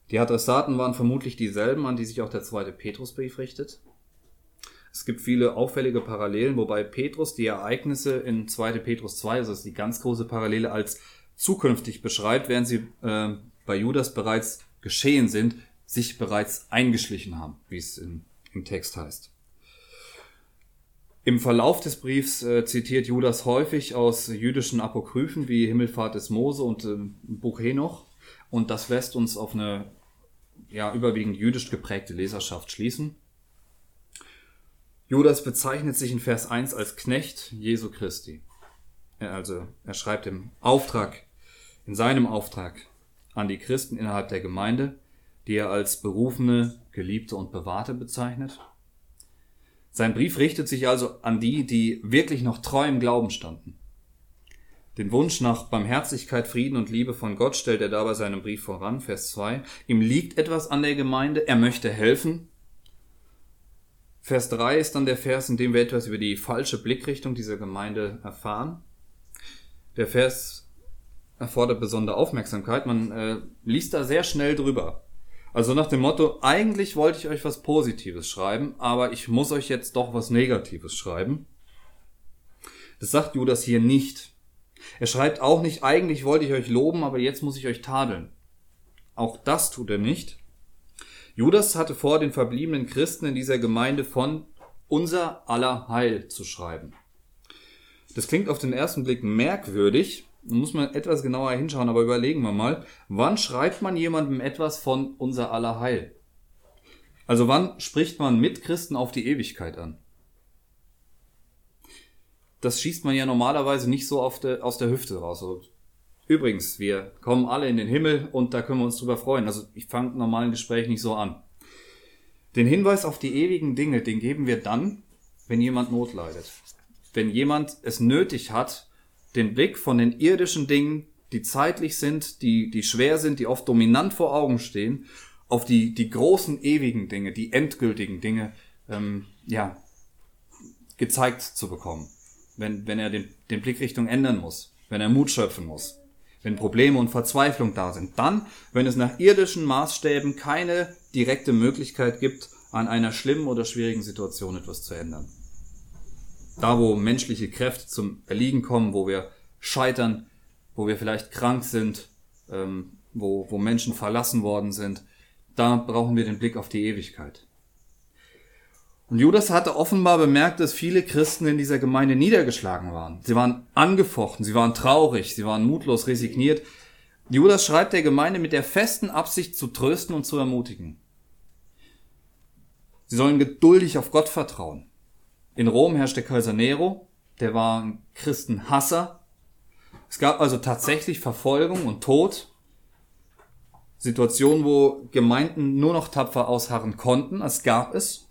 Die 0.09 0.17
Adressaten 0.17 0.79
waren 0.79 0.95
vermutlich 0.95 1.35
dieselben, 1.35 1.85
an 1.85 1.97
die 1.97 2.05
sich 2.05 2.21
auch 2.21 2.29
der 2.29 2.41
zweite 2.41 2.71
Petrusbrief 2.71 3.37
richtet. 3.37 3.79
Es 4.91 5.05
gibt 5.05 5.21
viele 5.21 5.55
auffällige 5.55 6.01
Parallelen, 6.01 6.57
wobei 6.57 6.83
Petrus 6.83 7.35
die 7.35 7.45
Ereignisse 7.45 8.17
in 8.17 8.47
2. 8.47 8.79
Petrus 8.79 9.19
2, 9.19 9.37
also 9.37 9.51
das 9.51 9.59
ist 9.59 9.65
die 9.65 9.73
ganz 9.73 10.01
große 10.01 10.25
Parallele, 10.25 10.71
als 10.71 10.99
zukünftig 11.35 12.01
beschreibt, 12.01 12.49
während 12.49 12.67
sie 12.67 12.87
äh, 13.03 13.35
bei 13.67 13.75
Judas 13.75 14.15
bereits 14.15 14.65
geschehen 14.83 15.27
sind, 15.27 15.55
sich 15.87 16.19
bereits 16.19 16.67
eingeschlichen 16.69 17.39
haben, 17.39 17.55
wie 17.69 17.77
es 17.77 17.97
in, 17.97 18.25
im 18.51 18.65
Text 18.65 18.95
heißt. 18.95 19.31
Im 21.25 21.39
Verlauf 21.39 21.79
des 21.79 21.95
Briefs 21.95 22.43
äh, 22.43 22.65
zitiert 22.65 23.07
Judas 23.07 23.45
häufig 23.45 23.95
aus 23.95 24.27
jüdischen 24.27 24.81
Apokryphen 24.81 25.47
wie 25.47 25.65
Himmelfahrt 25.65 26.15
des 26.15 26.29
Mose 26.29 26.63
und 26.63 26.83
äh, 26.83 26.97
Buch 27.23 27.61
Henoch. 27.61 28.05
Und 28.49 28.69
das 28.69 28.89
lässt 28.89 29.15
uns 29.15 29.37
auf 29.37 29.53
eine 29.53 29.89
ja, 30.69 30.93
überwiegend 30.93 31.37
jüdisch 31.37 31.71
geprägte 31.71 32.13
Leserschaft 32.13 32.71
schließen. 32.71 33.15
Judas 35.07 35.43
bezeichnet 35.43 35.95
sich 35.95 36.11
in 36.11 36.19
Vers 36.19 36.51
1 36.51 36.73
als 36.73 36.97
Knecht 36.97 37.53
Jesu 37.53 37.89
Christi. 37.89 38.41
Also 39.19 39.67
er 39.85 39.93
schreibt 39.93 40.27
im 40.27 40.51
Auftrag, 40.59 41.23
in 41.85 41.95
seinem 41.95 42.27
Auftrag 42.27 42.85
an 43.33 43.47
die 43.47 43.57
Christen 43.57 43.97
innerhalb 43.97 44.29
der 44.29 44.41
Gemeinde, 44.41 44.99
die 45.47 45.55
er 45.55 45.69
als 45.69 46.01
berufene, 46.01 46.81
geliebte 46.91 47.35
und 47.35 47.51
bewahrte 47.51 47.93
bezeichnet. 47.93 48.59
Sein 49.91 50.13
Brief 50.13 50.37
richtet 50.37 50.67
sich 50.67 50.87
also 50.87 51.21
an 51.21 51.39
die, 51.39 51.65
die 51.65 52.01
wirklich 52.03 52.41
noch 52.41 52.59
treu 52.59 52.87
im 52.87 52.99
Glauben 52.99 53.29
standen. 53.29 53.77
Den 54.97 55.11
Wunsch 55.11 55.41
nach 55.41 55.69
Barmherzigkeit, 55.69 56.47
Frieden 56.47 56.77
und 56.77 56.89
Liebe 56.89 57.13
von 57.13 57.35
Gott 57.35 57.55
stellt 57.55 57.81
er 57.81 57.89
dabei 57.89 58.13
seinem 58.13 58.43
Brief 58.43 58.63
voran, 58.63 59.01
Vers 59.01 59.31
2. 59.31 59.63
Ihm 59.87 60.01
liegt 60.01 60.37
etwas 60.37 60.69
an 60.69 60.83
der 60.83 60.95
Gemeinde, 60.95 61.47
er 61.47 61.55
möchte 61.55 61.91
helfen. 61.91 62.47
Vers 64.21 64.49
3 64.49 64.77
ist 64.77 64.93
dann 64.93 65.05
der 65.05 65.17
Vers, 65.17 65.49
in 65.49 65.57
dem 65.57 65.73
wir 65.73 65.81
etwas 65.81 66.07
über 66.07 66.17
die 66.17 66.37
falsche 66.37 66.81
Blickrichtung 66.81 67.35
dieser 67.35 67.57
Gemeinde 67.57 68.19
erfahren. 68.23 68.81
Der 69.97 70.07
Vers 70.07 70.62
erfordert 71.39 71.79
besondere 71.79 72.17
Aufmerksamkeit. 72.17 72.85
Man 72.85 73.11
äh, 73.11 73.37
liest 73.63 73.93
da 73.93 74.03
sehr 74.03 74.23
schnell 74.23 74.55
drüber. 74.55 75.03
Also 75.53 75.73
nach 75.73 75.87
dem 75.87 75.99
Motto, 75.99 76.39
eigentlich 76.41 76.95
wollte 76.95 77.19
ich 77.19 77.27
euch 77.27 77.45
was 77.45 77.61
Positives 77.61 78.27
schreiben, 78.27 78.73
aber 78.79 79.13
ich 79.13 79.27
muss 79.27 79.51
euch 79.51 79.69
jetzt 79.69 79.95
doch 79.95 80.13
was 80.13 80.31
Negatives 80.31 80.95
schreiben. 80.95 81.45
Das 82.99 83.11
sagt 83.11 83.35
Judas 83.35 83.63
hier 83.63 83.79
nicht. 83.79 84.33
Er 84.99 85.07
schreibt 85.07 85.41
auch 85.41 85.61
nicht, 85.61 85.83
eigentlich 85.83 86.25
wollte 86.25 86.45
ich 86.45 86.53
euch 86.53 86.69
loben, 86.69 87.03
aber 87.03 87.19
jetzt 87.19 87.43
muss 87.43 87.57
ich 87.57 87.67
euch 87.67 87.81
tadeln. 87.81 88.31
Auch 89.15 89.37
das 89.37 89.69
tut 89.69 89.89
er 89.91 89.99
nicht. 89.99 90.39
Judas 91.35 91.75
hatte 91.75 91.95
vor, 91.95 92.19
den 92.19 92.31
verbliebenen 92.31 92.85
Christen 92.85 93.25
in 93.25 93.35
dieser 93.35 93.59
Gemeinde 93.59 94.03
von 94.03 94.45
unser 94.87 95.49
aller 95.49 95.87
Heil 95.87 96.27
zu 96.27 96.43
schreiben. 96.43 96.93
Das 98.15 98.27
klingt 98.27 98.49
auf 98.49 98.59
den 98.59 98.73
ersten 98.73 99.03
Blick 99.03 99.23
merkwürdig, 99.23 100.25
da 100.45 100.55
muss 100.55 100.73
man 100.73 100.93
etwas 100.93 101.23
genauer 101.23 101.51
hinschauen, 101.51 101.89
aber 101.89 102.01
überlegen 102.01 102.41
wir 102.41 102.51
mal, 102.51 102.85
wann 103.07 103.37
schreibt 103.37 103.81
man 103.81 103.97
jemandem 103.97 104.41
etwas 104.41 104.79
von 104.79 105.15
unser 105.17 105.51
aller 105.51 105.79
Heil? 105.79 106.15
Also 107.27 107.47
wann 107.47 107.79
spricht 107.79 108.19
man 108.19 108.39
mit 108.39 108.61
Christen 108.61 108.95
auf 108.95 109.11
die 109.11 109.27
Ewigkeit 109.27 109.77
an? 109.77 109.97
das 112.63 112.81
schießt 112.81 113.03
man 113.03 113.15
ja 113.15 113.25
normalerweise 113.25 113.89
nicht 113.89 114.07
so 114.07 114.31
der, 114.41 114.63
aus 114.63 114.77
der 114.77 114.89
Hüfte 114.89 115.17
raus. 115.17 115.43
Also, 115.43 115.61
übrigens, 116.27 116.79
wir 116.79 117.11
kommen 117.21 117.45
alle 117.45 117.67
in 117.67 117.77
den 117.77 117.87
Himmel 117.87 118.29
und 118.31 118.53
da 118.53 118.61
können 118.61 118.79
wir 118.79 118.85
uns 118.85 118.97
drüber 118.97 119.17
freuen. 119.17 119.47
Also 119.47 119.67
ich 119.73 119.87
fange 119.87 120.17
normalen 120.17 120.51
Gespräch 120.51 120.87
nicht 120.87 121.01
so 121.01 121.15
an. 121.15 121.43
Den 122.55 122.67
Hinweis 122.67 123.03
auf 123.03 123.19
die 123.19 123.35
ewigen 123.35 123.75
Dinge, 123.75 124.01
den 124.01 124.19
geben 124.19 124.47
wir 124.47 124.61
dann, 124.61 125.03
wenn 125.47 125.59
jemand 125.59 125.91
Not 125.91 126.13
leidet. 126.13 126.51
Wenn 127.13 127.29
jemand 127.29 127.77
es 127.81 127.99
nötig 127.99 128.51
hat, 128.51 128.89
den 129.35 129.53
Blick 129.53 129.77
von 129.77 129.97
den 129.97 130.19
irdischen 130.19 130.67
Dingen, 130.67 131.07
die 131.31 131.41
zeitlich 131.41 131.97
sind, 131.97 132.41
die, 132.41 132.69
die 132.69 132.83
schwer 132.83 133.17
sind, 133.17 133.39
die 133.39 133.47
oft 133.47 133.67
dominant 133.67 134.13
vor 134.13 134.35
Augen 134.35 134.59
stehen, 134.59 135.05
auf 135.47 135.65
die, 135.65 135.93
die 135.93 136.09
großen 136.09 136.61
ewigen 136.63 137.09
Dinge, 137.09 137.31
die 137.31 137.53
endgültigen 137.53 138.21
Dinge, 138.21 138.53
ähm, 138.89 139.25
ja, 139.45 139.77
gezeigt 140.97 141.41
zu 141.41 141.69
bekommen 141.69 142.07
wenn, 142.57 142.87
wenn 142.87 142.99
er 142.99 143.09
den, 143.09 143.29
den 143.49 143.61
Blickrichtung 143.61 144.07
ändern 144.07 144.37
muss, 144.39 144.73
wenn 144.89 145.01
er 145.01 145.09
Mut 145.09 145.31
schöpfen 145.31 145.65
muss, 145.65 145.99
wenn 146.41 146.55
Probleme 146.55 146.99
und 146.99 147.09
Verzweiflung 147.09 147.73
da 147.73 147.93
sind. 147.93 148.17
Dann, 148.17 148.45
wenn 148.71 148.87
es 148.87 148.95
nach 148.95 149.19
irdischen 149.19 149.65
Maßstäben 149.65 150.35
keine 150.35 150.95
direkte 151.15 151.53
Möglichkeit 151.53 152.19
gibt, 152.19 152.49
an 152.71 152.87
einer 152.87 153.11
schlimmen 153.11 153.47
oder 153.47 153.65
schwierigen 153.65 154.01
Situation 154.01 154.57
etwas 154.57 154.83
zu 154.83 154.93
ändern. 154.95 155.27
Da, 156.57 156.77
wo 156.77 156.95
menschliche 156.95 157.49
Kräfte 157.49 157.87
zum 157.87 158.21
Erliegen 158.27 158.61
kommen, 158.61 158.93
wo 158.93 159.07
wir 159.07 159.29
scheitern, 159.59 160.27
wo 160.75 160.87
wir 160.87 160.97
vielleicht 160.97 161.31
krank 161.31 161.63
sind, 161.63 162.09
ähm, 162.51 162.97
wo, 163.13 163.47
wo 163.49 163.57
Menschen 163.57 163.93
verlassen 163.93 164.43
worden 164.43 164.71
sind, 164.71 165.03
da 165.55 165.75
brauchen 165.75 166.15
wir 166.15 166.25
den 166.25 166.39
Blick 166.39 166.57
auf 166.57 166.69
die 166.69 166.85
Ewigkeit. 166.85 167.45
Und 169.09 169.19
Judas 169.19 169.49
hatte 169.49 169.75
offenbar 169.75 170.17
bemerkt, 170.17 170.59
dass 170.59 170.73
viele 170.73 171.03
Christen 171.03 171.45
in 171.45 171.57
dieser 171.57 171.77
Gemeinde 171.77 172.15
niedergeschlagen 172.15 172.93
waren. 172.93 173.19
Sie 173.23 173.35
waren 173.35 173.67
angefochten, 173.75 174.45
sie 174.45 174.55
waren 174.55 174.73
traurig, 174.73 175.35
sie 175.35 175.45
waren 175.45 175.65
mutlos, 175.65 176.07
resigniert. 176.07 176.65
Judas 177.29 177.65
schreibt 177.65 177.93
der 177.93 178.01
Gemeinde 178.01 178.39
mit 178.39 178.53
der 178.53 178.63
festen 178.63 179.09
Absicht 179.09 179.55
zu 179.55 179.67
trösten 179.67 180.15
und 180.15 180.25
zu 180.25 180.37
ermutigen. 180.37 180.97
Sie 183.05 183.17
sollen 183.17 183.37
geduldig 183.37 183.97
auf 183.97 184.09
Gott 184.09 184.29
vertrauen. 184.29 184.87
In 185.55 185.67
Rom 185.67 185.95
herrschte 185.95 186.23
Kaiser 186.23 186.53
Nero, 186.53 187.07
der 187.39 187.53
war 187.53 187.83
ein 187.83 188.01
Christenhasser. 188.15 189.19
Es 190.09 190.17
gab 190.17 190.41
also 190.41 190.57
tatsächlich 190.57 191.19
Verfolgung 191.19 191.85
und 191.85 192.03
Tod. 192.03 192.49
Situationen, 193.99 194.65
wo 194.65 195.07
Gemeinden 195.11 195.79
nur 195.79 195.93
noch 195.93 196.07
tapfer 196.09 196.47
ausharren 196.47 196.97
konnten, 196.97 197.41
es 197.41 197.63
gab 197.63 197.93
es. 197.95 198.27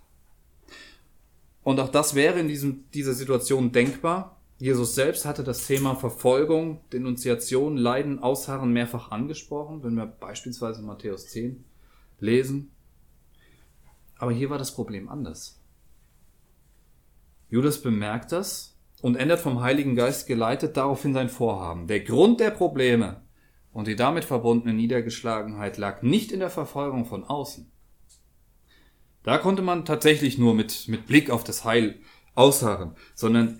Und 1.63 1.79
auch 1.79 1.89
das 1.89 2.13
wäre 2.13 2.39
in 2.39 2.47
diesem, 2.47 2.89
dieser 2.91 3.13
Situation 3.13 3.71
denkbar. 3.71 4.37
Jesus 4.59 4.93
selbst 4.93 5.25
hatte 5.25 5.43
das 5.43 5.65
Thema 5.65 5.95
Verfolgung, 5.95 6.81
Denunziation, 6.91 7.77
Leiden, 7.77 8.19
Ausharren 8.19 8.71
mehrfach 8.71 9.11
angesprochen, 9.11 9.81
wenn 9.81 9.95
wir 9.95 10.05
beispielsweise 10.05 10.81
Matthäus 10.81 11.27
10 11.27 11.63
lesen. 12.19 12.71
Aber 14.17 14.31
hier 14.31 14.49
war 14.49 14.57
das 14.57 14.75
Problem 14.75 15.09
anders. 15.09 15.62
Judas 17.53 17.83
bemerkt 17.83 18.31
das 18.31 18.79
und 19.03 19.15
ändert 19.15 19.39
vom 19.39 19.61
Heiligen 19.61 19.95
Geist 19.95 20.25
geleitet 20.25 20.75
daraufhin 20.75 21.13
sein 21.13 21.29
Vorhaben. 21.29 21.85
Der 21.85 21.99
Grund 21.99 22.39
der 22.39 22.49
Probleme 22.49 23.21
und 23.71 23.85
die 23.85 23.95
damit 23.95 24.25
verbundene 24.25 24.73
Niedergeschlagenheit 24.73 25.77
lag 25.77 26.01
nicht 26.01 26.31
in 26.31 26.39
der 26.39 26.49
Verfolgung 26.49 27.05
von 27.05 27.23
außen. 27.23 27.71
Da 29.21 29.37
konnte 29.37 29.61
man 29.61 29.85
tatsächlich 29.85 30.39
nur 30.39 30.55
mit, 30.55 30.87
mit 30.87 31.05
Blick 31.05 31.29
auf 31.29 31.43
das 31.43 31.63
Heil 31.63 31.99
ausharren, 32.33 32.95
sondern 33.13 33.59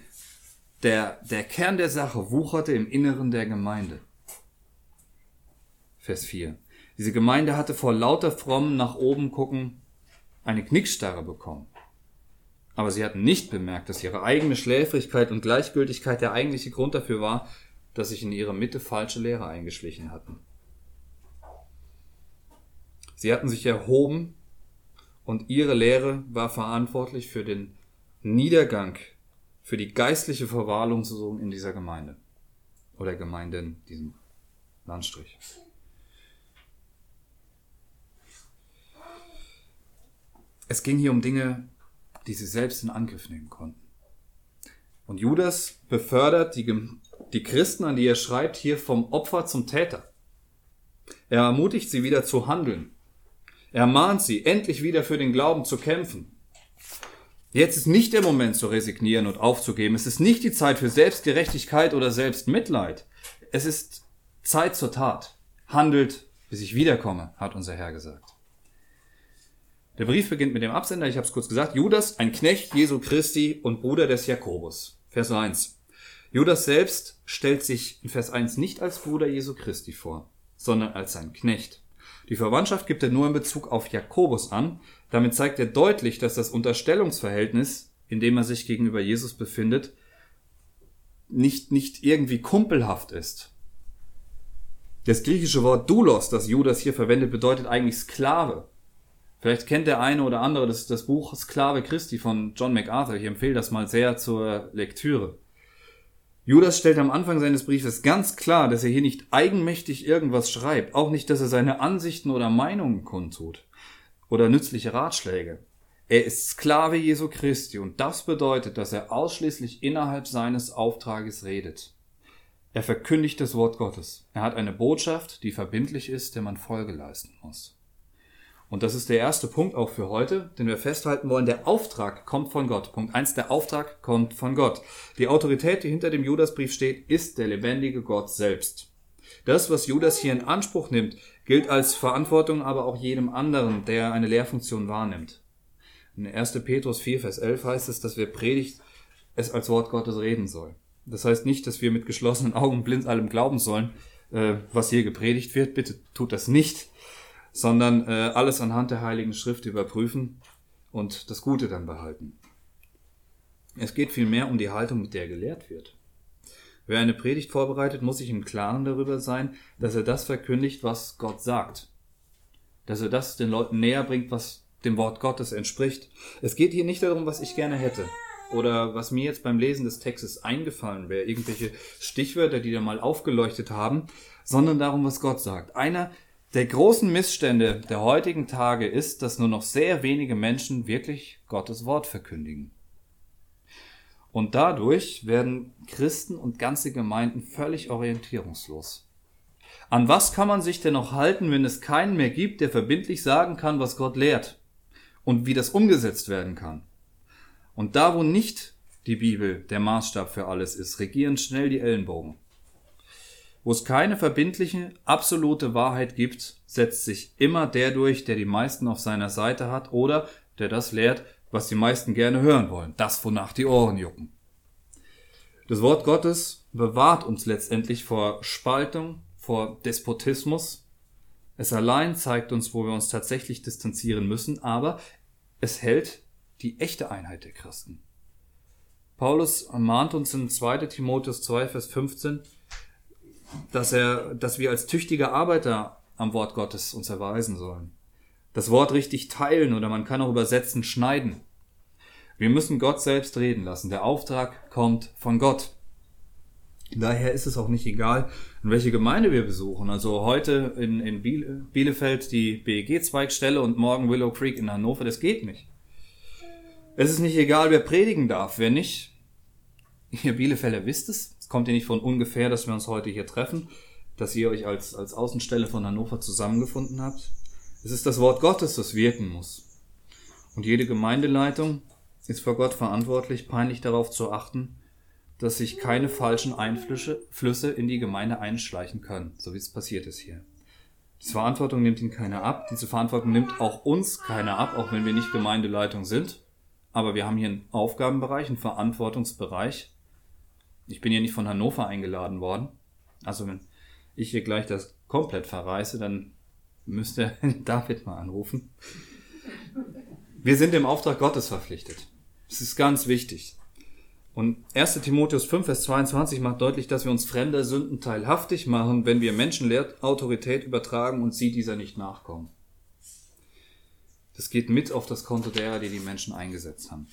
der, 0.81 1.19
der 1.29 1.43
Kern 1.43 1.77
der 1.77 1.89
Sache 1.89 2.31
wucherte 2.31 2.73
im 2.73 2.89
Inneren 2.89 3.29
der 3.29 3.45
Gemeinde. 3.45 3.99
Vers 5.99 6.25
4. 6.25 6.57
Diese 6.97 7.11
Gemeinde 7.11 7.55
hatte 7.55 7.75
vor 7.75 7.93
lauter 7.93 8.31
frommen 8.31 8.75
nach 8.75 8.95
oben 8.95 9.29
gucken 9.29 9.83
eine 10.43 10.65
Knickstarre 10.65 11.21
bekommen. 11.21 11.67
Aber 12.75 12.91
sie 12.91 13.05
hatten 13.05 13.23
nicht 13.23 13.51
bemerkt, 13.51 13.89
dass 13.89 14.03
ihre 14.03 14.23
eigene 14.23 14.55
Schläfrigkeit 14.55 15.31
und 15.31 15.41
Gleichgültigkeit 15.41 16.21
der 16.21 16.31
eigentliche 16.31 16.71
Grund 16.71 16.95
dafür 16.95 17.21
war, 17.21 17.47
dass 17.93 18.09
sich 18.09 18.23
in 18.23 18.31
ihrer 18.31 18.53
Mitte 18.53 18.79
falsche 18.79 19.19
Lehre 19.19 19.45
eingeschlichen 19.45 20.11
hatten. 20.11 20.39
Sie 23.15 23.31
hatten 23.31 23.47
sich 23.47 23.65
erhoben 23.65 24.33
und 25.23 25.49
ihre 25.49 25.73
Lehre 25.73 26.23
war 26.29 26.49
verantwortlich 26.49 27.29
für 27.29 27.45
den 27.45 27.77
Niedergang, 28.21 28.97
für 29.61 29.77
die 29.77 29.93
geistliche 29.93 30.47
Verwahrlosung 30.47 31.39
in 31.39 31.51
dieser 31.51 31.73
Gemeinde 31.73 32.17
oder 32.97 33.15
Gemeinde 33.15 33.59
in 33.59 33.85
diesem 33.87 34.13
Landstrich. 34.85 35.37
Es 40.67 40.81
ging 40.81 40.97
hier 40.97 41.11
um 41.11 41.21
Dinge, 41.21 41.69
die 42.27 42.33
sie 42.33 42.47
selbst 42.47 42.83
in 42.83 42.89
Angriff 42.89 43.29
nehmen 43.29 43.49
konnten. 43.49 43.81
Und 45.05 45.19
Judas 45.19 45.79
befördert 45.89 46.55
die, 46.55 46.65
die 47.33 47.43
Christen, 47.43 47.83
an 47.83 47.95
die 47.95 48.07
er 48.07 48.15
schreibt, 48.15 48.55
hier 48.55 48.77
vom 48.77 49.11
Opfer 49.11 49.45
zum 49.45 49.67
Täter. 49.67 50.13
Er 51.29 51.41
ermutigt 51.41 51.89
sie 51.89 52.03
wieder 52.03 52.23
zu 52.23 52.47
handeln. 52.47 52.95
Er 53.71 53.87
mahnt 53.87 54.21
sie, 54.21 54.45
endlich 54.45 54.83
wieder 54.83 55.03
für 55.03 55.17
den 55.17 55.33
Glauben 55.33 55.65
zu 55.65 55.77
kämpfen. 55.77 56.37
Jetzt 57.51 57.77
ist 57.77 57.87
nicht 57.87 58.13
der 58.13 58.21
Moment 58.21 58.55
zu 58.55 58.67
resignieren 58.67 59.27
und 59.27 59.37
aufzugeben. 59.37 59.95
Es 59.95 60.07
ist 60.07 60.19
nicht 60.19 60.43
die 60.43 60.51
Zeit 60.51 60.79
für 60.79 60.89
Selbstgerechtigkeit 60.89 61.93
oder 61.93 62.11
Selbstmitleid. 62.11 63.05
Es 63.51 63.65
ist 63.65 64.05
Zeit 64.43 64.75
zur 64.75 64.91
Tat. 64.91 65.37
Handelt, 65.67 66.27
bis 66.49 66.61
ich 66.61 66.75
wiederkomme, 66.75 67.33
hat 67.37 67.55
unser 67.55 67.73
Herr 67.73 67.91
gesagt. 67.91 68.22
Der 69.99 70.05
Brief 70.05 70.29
beginnt 70.29 70.53
mit 70.53 70.63
dem 70.63 70.71
Absender, 70.71 71.07
ich 71.07 71.17
habe 71.17 71.27
es 71.27 71.33
kurz 71.33 71.47
gesagt, 71.47 71.75
Judas, 71.75 72.17
ein 72.17 72.31
Knecht 72.31 72.73
Jesu 72.73 72.99
Christi 72.99 73.59
und 73.61 73.81
Bruder 73.81 74.07
des 74.07 74.25
Jakobus. 74.25 74.99
Vers 75.09 75.29
1. 75.29 75.79
Judas 76.31 76.65
selbst 76.65 77.21
stellt 77.25 77.61
sich 77.63 78.03
in 78.03 78.09
Vers 78.09 78.31
1 78.31 78.57
nicht 78.57 78.81
als 78.81 78.97
Bruder 78.97 79.27
Jesu 79.27 79.53
Christi 79.53 79.91
vor, 79.91 80.31
sondern 80.57 80.93
als 80.93 81.13
sein 81.13 81.31
Knecht. 81.31 81.83
Die 82.27 82.35
Verwandtschaft 82.35 82.87
gibt 82.87 83.03
er 83.03 83.09
nur 83.09 83.27
in 83.27 83.33
Bezug 83.33 83.71
auf 83.71 83.89
Jakobus 83.89 84.51
an. 84.51 84.79
Damit 85.11 85.35
zeigt 85.35 85.59
er 85.59 85.67
deutlich, 85.67 86.17
dass 86.17 86.33
das 86.33 86.49
Unterstellungsverhältnis, 86.49 87.93
in 88.07 88.19
dem 88.19 88.35
er 88.37 88.43
sich 88.43 88.65
gegenüber 88.65 88.99
Jesus 88.99 89.35
befindet, 89.35 89.93
nicht, 91.29 91.71
nicht 91.71 92.03
irgendwie 92.03 92.41
kumpelhaft 92.41 93.11
ist. 93.11 93.53
Das 95.05 95.21
griechische 95.21 95.61
Wort 95.61 95.87
Doulos, 95.87 96.29
das 96.29 96.47
Judas 96.47 96.79
hier 96.79 96.95
verwendet, 96.95 97.29
bedeutet 97.29 97.67
eigentlich 97.67 97.97
Sklave. 97.97 98.69
Vielleicht 99.43 99.67
kennt 99.67 99.87
der 99.87 99.99
eine 99.99 100.23
oder 100.23 100.39
andere 100.39 100.67
das, 100.67 100.87
das 100.87 101.05
Buch 101.05 101.35
Sklave 101.35 101.83
Christi 101.83 102.17
von 102.17 102.53
John 102.55 102.71
MacArthur. 102.71 103.15
Ich 103.15 103.25
empfehle 103.25 103.53
das 103.53 103.71
mal 103.71 103.89
sehr 103.89 104.15
zur 104.15 104.69
Lektüre. 104.71 105.37
Judas 106.45 106.77
stellt 106.77 106.97
am 106.97 107.11
Anfang 107.11 107.41
seines 107.41 107.65
Briefes 107.65 108.03
ganz 108.03 108.37
klar, 108.37 108.69
dass 108.69 108.85
er 108.85 108.89
hier 108.89 109.01
nicht 109.01 109.27
eigenmächtig 109.31 110.07
irgendwas 110.07 110.49
schreibt, 110.49 110.95
auch 110.95 111.11
nicht, 111.11 111.29
dass 111.29 111.41
er 111.41 111.47
seine 111.47 111.81
Ansichten 111.81 112.31
oder 112.31 112.49
Meinungen 112.49 113.03
kundtut 113.03 113.65
oder 114.29 114.47
nützliche 114.47 114.93
Ratschläge. 114.93 115.59
Er 116.07 116.23
ist 116.23 116.47
Sklave 116.47 116.95
Jesu 116.95 117.27
Christi 117.27 117.79
und 117.79 117.99
das 117.99 118.25
bedeutet, 118.25 118.77
dass 118.77 118.93
er 118.93 119.11
ausschließlich 119.11 119.83
innerhalb 119.83 120.25
seines 120.25 120.71
Auftrages 120.71 121.43
redet. 121.43 121.93
Er 122.71 122.81
verkündigt 122.81 123.41
das 123.41 123.55
Wort 123.55 123.77
Gottes. 123.77 124.25
Er 124.31 124.43
hat 124.43 124.55
eine 124.55 124.71
Botschaft, 124.71 125.43
die 125.43 125.51
verbindlich 125.51 126.07
ist, 126.07 126.35
der 126.35 126.43
man 126.43 126.55
Folge 126.55 126.93
leisten 126.93 127.37
muss. 127.41 127.77
Und 128.73 128.81
das 128.81 128.95
ist 128.95 129.07
der 129.09 129.19
erste 129.19 129.45
Punkt 129.45 129.75
auch 129.75 129.91
für 129.91 130.09
heute, 130.09 130.49
den 130.57 130.65
wir 130.65 130.79
festhalten 130.79 131.29
wollen. 131.29 131.45
Der 131.45 131.67
Auftrag 131.67 132.25
kommt 132.25 132.51
von 132.51 132.65
Gott. 132.65 132.91
Punkt 132.91 133.13
eins: 133.13 133.35
der 133.35 133.51
Auftrag 133.51 134.01
kommt 134.01 134.33
von 134.33 134.55
Gott. 134.55 134.81
Die 135.19 135.27
Autorität, 135.27 135.83
die 135.83 135.91
hinter 135.91 136.09
dem 136.09 136.23
Judasbrief 136.23 136.73
steht, 136.73 137.07
ist 137.07 137.37
der 137.37 137.45
lebendige 137.45 138.01
Gott 138.01 138.31
selbst. 138.31 138.91
Das, 139.45 139.69
was 139.69 139.85
Judas 139.85 140.17
hier 140.17 140.31
in 140.31 140.45
Anspruch 140.45 140.89
nimmt, 140.89 141.17
gilt 141.45 141.69
als 141.69 141.93
Verantwortung 141.93 142.63
aber 142.63 142.85
auch 142.85 142.97
jedem 142.97 143.29
anderen, 143.29 143.85
der 143.85 144.11
eine 144.11 144.25
Lehrfunktion 144.25 144.87
wahrnimmt. 144.87 145.43
In 146.17 146.25
1. 146.25 146.63
Petrus 146.63 146.99
4, 146.99 147.19
Vers 147.19 147.37
11 147.37 147.65
heißt 147.65 147.89
es, 147.89 147.99
dass 147.99 148.17
wir 148.17 148.25
Predigt 148.25 148.81
es 149.35 149.51
als 149.51 149.69
Wort 149.69 149.91
Gottes 149.91 150.17
reden 150.17 150.47
soll. 150.47 150.73
Das 151.05 151.25
heißt 151.25 151.45
nicht, 151.45 151.67
dass 151.67 151.83
wir 151.83 151.91
mit 151.91 152.07
geschlossenen 152.07 152.55
Augen 152.55 152.83
blind 152.83 153.05
allem 153.05 153.29
glauben 153.29 153.59
sollen, 153.59 153.91
äh, 154.31 154.55
was 154.71 154.89
hier 154.89 155.03
gepredigt 155.03 155.53
wird. 155.53 155.75
Bitte 155.75 155.99
tut 156.15 156.31
das 156.31 156.47
nicht 156.47 156.87
sondern 157.53 158.07
äh, 158.07 158.31
alles 158.33 158.59
anhand 158.59 158.91
der 158.91 159.01
Heiligen 159.01 159.33
Schrift 159.33 159.65
überprüfen 159.65 160.41
und 160.91 161.29
das 161.29 161.41
Gute 161.41 161.69
dann 161.69 161.85
behalten. 161.85 162.37
Es 163.77 163.93
geht 163.93 164.11
vielmehr 164.11 164.49
um 164.49 164.57
die 164.57 164.69
Haltung, 164.69 165.01
mit 165.01 165.13
der 165.13 165.27
gelehrt 165.27 165.69
wird. 165.69 165.97
Wer 166.85 166.99
eine 166.99 167.13
Predigt 167.13 167.51
vorbereitet, 167.51 168.01
muss 168.01 168.17
sich 168.17 168.29
im 168.29 168.43
Klaren 168.43 168.83
darüber 168.83 169.19
sein, 169.19 169.55
dass 169.79 169.95
er 169.95 170.03
das 170.03 170.25
verkündigt, 170.25 170.83
was 170.83 171.17
Gott 171.17 171.41
sagt. 171.41 171.89
Dass 172.85 173.01
er 173.01 173.09
das 173.09 173.37
den 173.37 173.49
Leuten 173.49 173.79
näher 173.79 174.03
bringt, 174.03 174.31
was 174.31 174.67
dem 174.83 174.97
Wort 174.97 175.21
Gottes 175.21 175.53
entspricht. 175.53 176.09
Es 176.41 176.55
geht 176.55 176.73
hier 176.73 176.83
nicht 176.83 177.01
darum, 177.01 177.25
was 177.25 177.39
ich 177.39 177.55
gerne 177.55 177.77
hätte 177.77 178.05
oder 178.51 178.93
was 178.93 179.11
mir 179.11 179.23
jetzt 179.23 179.43
beim 179.43 179.59
Lesen 179.59 179.85
des 179.85 179.99
Textes 179.99 180.43
eingefallen 180.43 181.07
wäre, 181.07 181.23
irgendwelche 181.23 181.71
Stichwörter, 181.99 182.59
die 182.59 182.71
da 182.71 182.81
mal 182.81 182.99
aufgeleuchtet 182.99 183.71
haben, 183.71 184.07
sondern 184.43 184.77
darum, 184.77 185.05
was 185.05 185.21
Gott 185.21 185.39
sagt. 185.39 185.75
Einer 185.77 186.11
der 186.53 186.67
großen 186.67 187.11
Missstände 187.11 187.81
der 187.89 188.01
heutigen 188.01 188.47
Tage 188.47 188.87
ist, 188.87 189.23
dass 189.23 189.39
nur 189.39 189.47
noch 189.47 189.63
sehr 189.63 190.03
wenige 190.03 190.35
Menschen 190.35 190.85
wirklich 190.85 191.39
Gottes 191.47 191.85
Wort 191.85 192.05
verkündigen. 192.05 192.71
Und 194.31 194.55
dadurch 194.55 195.25
werden 195.25 195.73
Christen 195.87 196.35
und 196.35 196.59
ganze 196.59 196.91
Gemeinden 196.91 197.41
völlig 197.41 197.89
orientierungslos. 197.89 199.09
An 199.89 200.07
was 200.07 200.33
kann 200.33 200.47
man 200.47 200.61
sich 200.61 200.81
denn 200.81 200.93
noch 200.93 201.11
halten, 201.11 201.51
wenn 201.51 201.65
es 201.65 201.81
keinen 201.81 202.17
mehr 202.17 202.29
gibt, 202.29 202.61
der 202.61 202.69
verbindlich 202.69 203.23
sagen 203.23 203.57
kann, 203.57 203.79
was 203.79 203.97
Gott 203.97 204.15
lehrt 204.15 204.59
und 205.23 205.45
wie 205.45 205.53
das 205.53 205.69
umgesetzt 205.69 206.29
werden 206.29 206.55
kann? 206.55 206.83
Und 207.75 207.95
da, 207.95 208.15
wo 208.15 208.21
nicht 208.21 208.75
die 209.07 209.15
Bibel 209.15 209.61
der 209.61 209.79
Maßstab 209.79 210.29
für 210.29 210.47
alles 210.47 210.75
ist, 210.75 210.99
regieren 210.99 211.37
schnell 211.37 211.69
die 211.69 211.79
Ellenbogen. 211.79 212.37
Wo 213.63 213.71
es 213.71 213.85
keine 213.85 214.17
verbindliche, 214.17 214.93
absolute 215.05 215.73
Wahrheit 215.73 216.15
gibt, 216.15 216.61
setzt 216.65 217.05
sich 217.05 217.33
immer 217.37 217.65
der 217.65 217.91
durch, 217.91 218.25
der 218.25 218.35
die 218.35 218.45
meisten 218.45 218.87
auf 218.87 218.99
seiner 218.99 219.29
Seite 219.29 219.71
hat 219.71 219.93
oder 219.93 220.27
der 220.59 220.67
das 220.67 220.91
lehrt, 220.91 221.23
was 221.51 221.67
die 221.67 221.75
meisten 221.75 222.13
gerne 222.13 222.41
hören 222.41 222.69
wollen, 222.69 222.93
das 222.97 223.23
wonach 223.23 223.53
die 223.53 223.65
Ohren 223.65 223.97
jucken. 223.97 224.33
Das 225.67 225.81
Wort 225.81 226.03
Gottes 226.03 226.67
bewahrt 226.73 227.23
uns 227.23 227.45
letztendlich 227.45 228.03
vor 228.03 228.43
Spaltung, 228.43 229.21
vor 229.37 229.79
Despotismus. 229.85 230.89
Es 231.55 231.71
allein 231.71 232.15
zeigt 232.15 232.51
uns, 232.51 232.73
wo 232.73 232.85
wir 232.85 232.93
uns 232.93 233.07
tatsächlich 233.07 233.61
distanzieren 233.61 234.27
müssen, 234.27 234.61
aber 234.61 234.99
es 235.61 235.81
hält 235.81 236.23
die 236.61 236.79
echte 236.79 237.11
Einheit 237.11 237.45
der 237.45 237.53
Christen. 237.53 238.01
Paulus 239.15 239.63
ermahnt 239.63 240.13
uns 240.15 240.33
in 240.33 240.49
2 240.49 240.79
Timotheus 240.87 241.41
2, 241.43 241.69
Vers 241.69 241.87
15, 241.87 242.41
dass 243.71 243.93
er, 243.93 244.35
dass 244.35 244.59
wir 244.59 244.69
als 244.69 244.85
tüchtige 244.85 245.31
Arbeiter 245.31 246.01
am 246.17 246.33
Wort 246.33 246.53
Gottes 246.53 246.93
uns 246.93 247.09
erweisen 247.09 247.57
sollen. 247.57 247.91
Das 248.53 248.69
Wort 248.69 248.93
richtig 248.93 249.29
teilen 249.29 249.73
oder 249.73 249.89
man 249.89 250.05
kann 250.05 250.21
auch 250.21 250.29
übersetzen 250.29 250.83
schneiden. 250.83 251.41
Wir 252.37 252.49
müssen 252.49 252.79
Gott 252.79 253.01
selbst 253.01 253.37
reden 253.37 253.63
lassen. 253.63 253.89
Der 253.89 254.03
Auftrag 254.03 254.69
kommt 254.69 255.11
von 255.17 255.39
Gott. 255.39 255.71
Daher 256.95 257.31
ist 257.31 257.47
es 257.47 257.57
auch 257.57 257.69
nicht 257.69 257.85
egal, 257.85 258.29
in 258.63 258.69
welche 258.69 258.91
Gemeinde 258.91 259.31
wir 259.31 259.43
besuchen. 259.43 259.89
Also 259.89 260.21
heute 260.21 260.73
in, 260.77 260.99
in 260.99 261.21
Bielefeld 261.21 262.31
die 262.31 262.57
BEG-Zweigstelle 262.57 263.61
und 263.61 263.77
morgen 263.77 264.09
Willow 264.09 264.31
Creek 264.31 264.57
in 264.57 264.71
Hannover, 264.71 265.03
das 265.03 265.19
geht 265.19 265.43
nicht. 265.43 265.67
Es 266.95 267.09
ist 267.09 267.19
nicht 267.19 267.37
egal, 267.37 267.71
wer 267.71 267.79
predigen 267.79 268.27
darf, 268.27 268.59
wer 268.59 268.69
nicht. 268.69 269.11
Ihr 270.23 270.33
Bielefelder 270.33 270.85
wisst 270.85 271.09
es. 271.09 271.32
Es 271.43 271.49
kommt 271.49 271.67
ja 271.67 271.73
nicht 271.73 271.85
von 271.85 271.99
ungefähr, 271.99 272.49
dass 272.49 272.67
wir 272.67 272.73
uns 272.73 272.87
heute 272.87 273.09
hier 273.09 273.27
treffen, 273.27 273.67
dass 274.15 274.33
ihr 274.33 274.49
euch 274.49 274.65
als, 274.65 274.95
als 274.95 275.13
Außenstelle 275.13 275.67
von 275.67 275.85
Hannover 275.85 276.21
zusammengefunden 276.21 277.01
habt. 277.01 277.33
Es 277.83 277.91
ist 277.91 278.05
das 278.05 278.17
Wort 278.21 278.39
Gottes, 278.39 278.75
das 278.75 278.95
wirken 278.95 279.27
muss. 279.27 279.67
Und 280.55 280.65
jede 280.65 280.85
Gemeindeleitung 280.85 281.81
ist 282.27 282.39
vor 282.39 282.55
Gott 282.55 282.73
verantwortlich, 282.73 283.49
peinlich 283.49 283.81
darauf 283.81 284.09
zu 284.09 284.31
achten, 284.31 284.77
dass 285.37 285.57
sich 285.57 285.79
keine 285.79 286.07
falschen 286.07 286.53
Einflüsse 286.53 287.71
in 287.71 287.89
die 287.89 287.99
Gemeinde 287.99 288.39
einschleichen 288.39 289.01
können, 289.01 289.33
so 289.37 289.53
wie 289.53 289.57
es 289.57 289.69
passiert 289.69 290.05
ist 290.05 290.19
hier. 290.19 290.45
Diese 291.21 291.33
Verantwortung 291.33 291.83
nimmt 291.83 292.01
ihn 292.01 292.09
keiner 292.09 292.41
ab. 292.41 292.67
Diese 292.71 292.87
Verantwortung 292.87 293.33
nimmt 293.33 293.59
auch 293.59 293.83
uns 293.83 294.21
keiner 294.21 294.57
ab, 294.57 294.77
auch 294.77 294.93
wenn 294.93 295.05
wir 295.05 295.11
nicht 295.11 295.33
Gemeindeleitung 295.33 296.05
sind. 296.05 296.41
Aber 296.93 297.15
wir 297.15 297.25
haben 297.25 297.35
hier 297.35 297.49
einen 297.49 297.67
Aufgabenbereich, 297.71 298.47
einen 298.47 298.55
Verantwortungsbereich. 298.55 299.92
Ich 300.87 301.01
bin 301.01 301.11
hier 301.11 301.21
nicht 301.21 301.33
von 301.33 301.47
Hannover 301.47 301.87
eingeladen 301.87 302.41
worden. 302.41 302.69
Also 303.23 303.47
wenn 303.47 303.61
ich 304.15 304.31
hier 304.31 304.43
gleich 304.43 304.65
das 304.65 304.95
komplett 305.07 305.47
verreiße, 305.47 305.99
dann 305.99 306.33
müsste 306.85 307.37
David 307.65 308.05
mal 308.05 308.17
anrufen. 308.17 308.71
Wir 310.43 310.57
sind 310.57 310.73
dem 310.73 310.85
Auftrag 310.85 311.19
Gottes 311.19 311.47
verpflichtet. 311.47 312.07
Das 312.49 312.61
ist 312.61 312.75
ganz 312.75 313.07
wichtig. 313.07 313.57
Und 314.33 314.65
1. 314.73 314.99
Timotheus 315.01 315.45
5, 315.45 315.65
Vers 315.65 315.83
22 315.83 316.39
macht 316.39 316.59
deutlich, 316.59 316.87
dass 316.87 317.05
wir 317.05 317.11
uns 317.11 317.25
fremder 317.25 317.63
Sünden 317.63 318.01
teilhaftig 318.01 318.65
machen, 318.65 319.05
wenn 319.05 319.21
wir 319.21 319.31
Menschen 319.31 319.71
Autorität 320.01 320.63
übertragen 320.63 321.21
und 321.21 321.35
sie 321.35 321.51
dieser 321.51 321.75
nicht 321.75 321.97
nachkommen. 321.97 322.49
Das 324.35 324.49
geht 324.49 324.69
mit 324.69 324.91
auf 324.91 325.05
das 325.05 325.23
Konto 325.23 325.51
derer, 325.51 325.79
die 325.79 325.89
die 325.89 325.99
Menschen 325.99 326.33
eingesetzt 326.33 326.91
haben. 326.91 327.07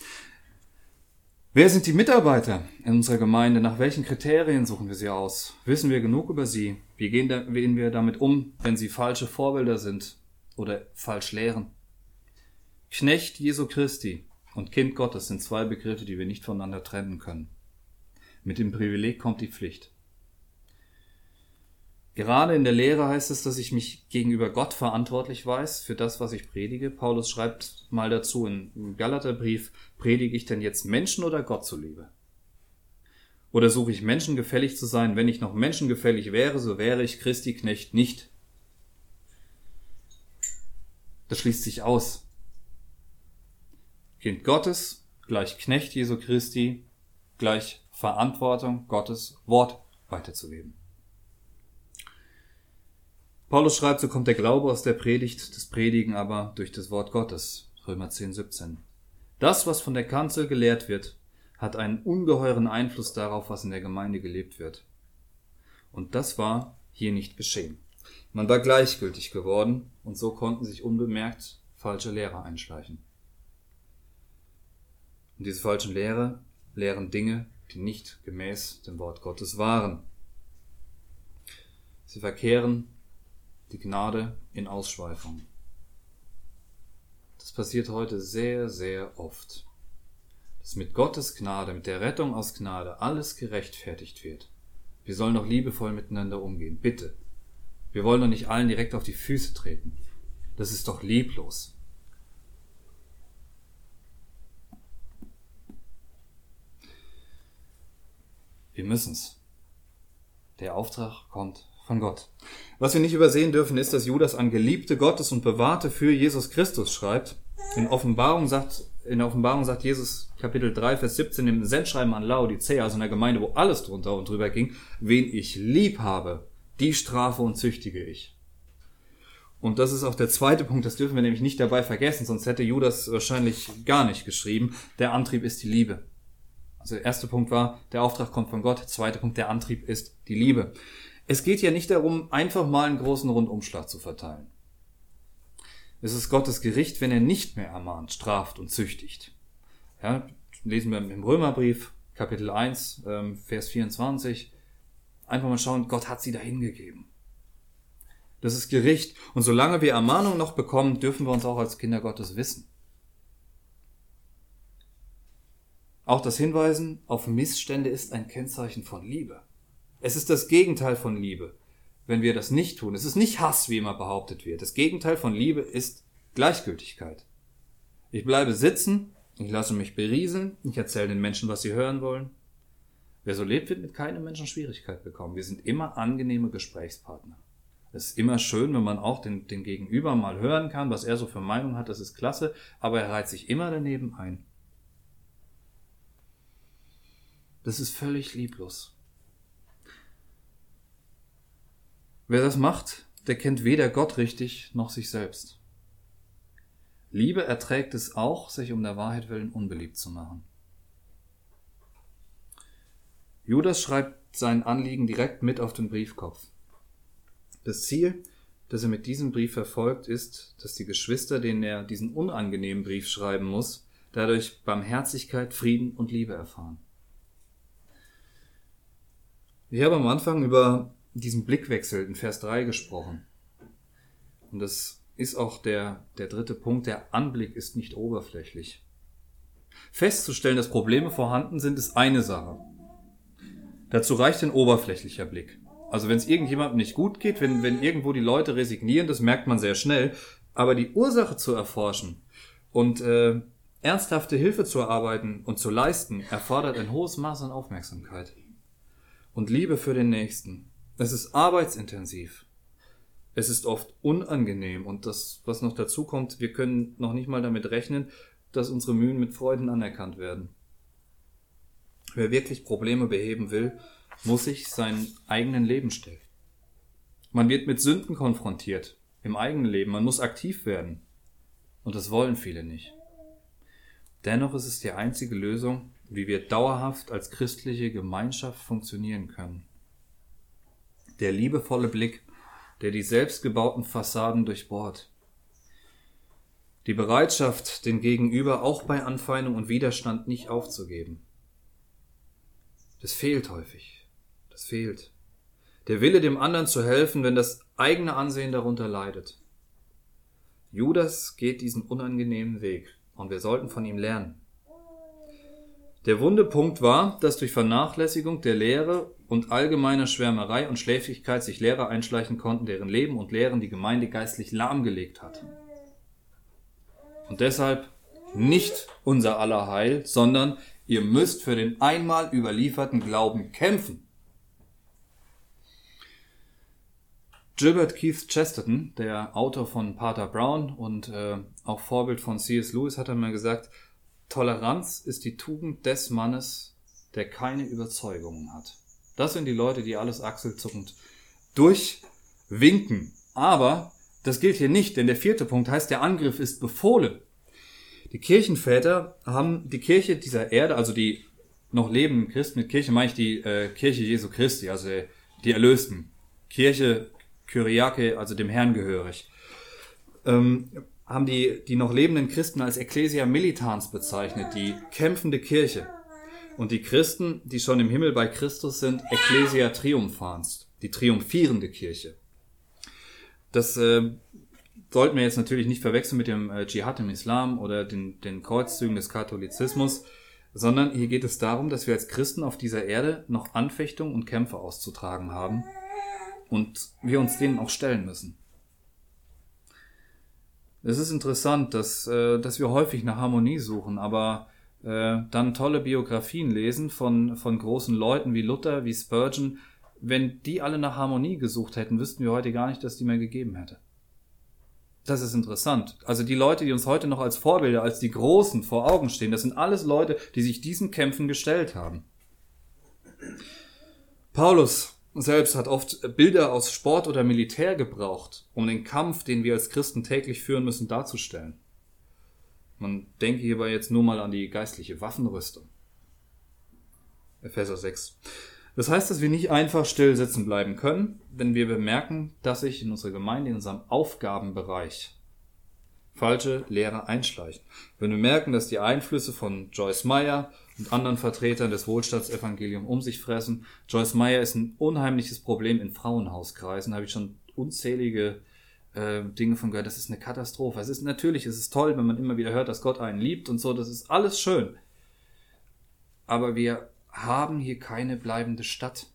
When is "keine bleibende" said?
467.79-468.65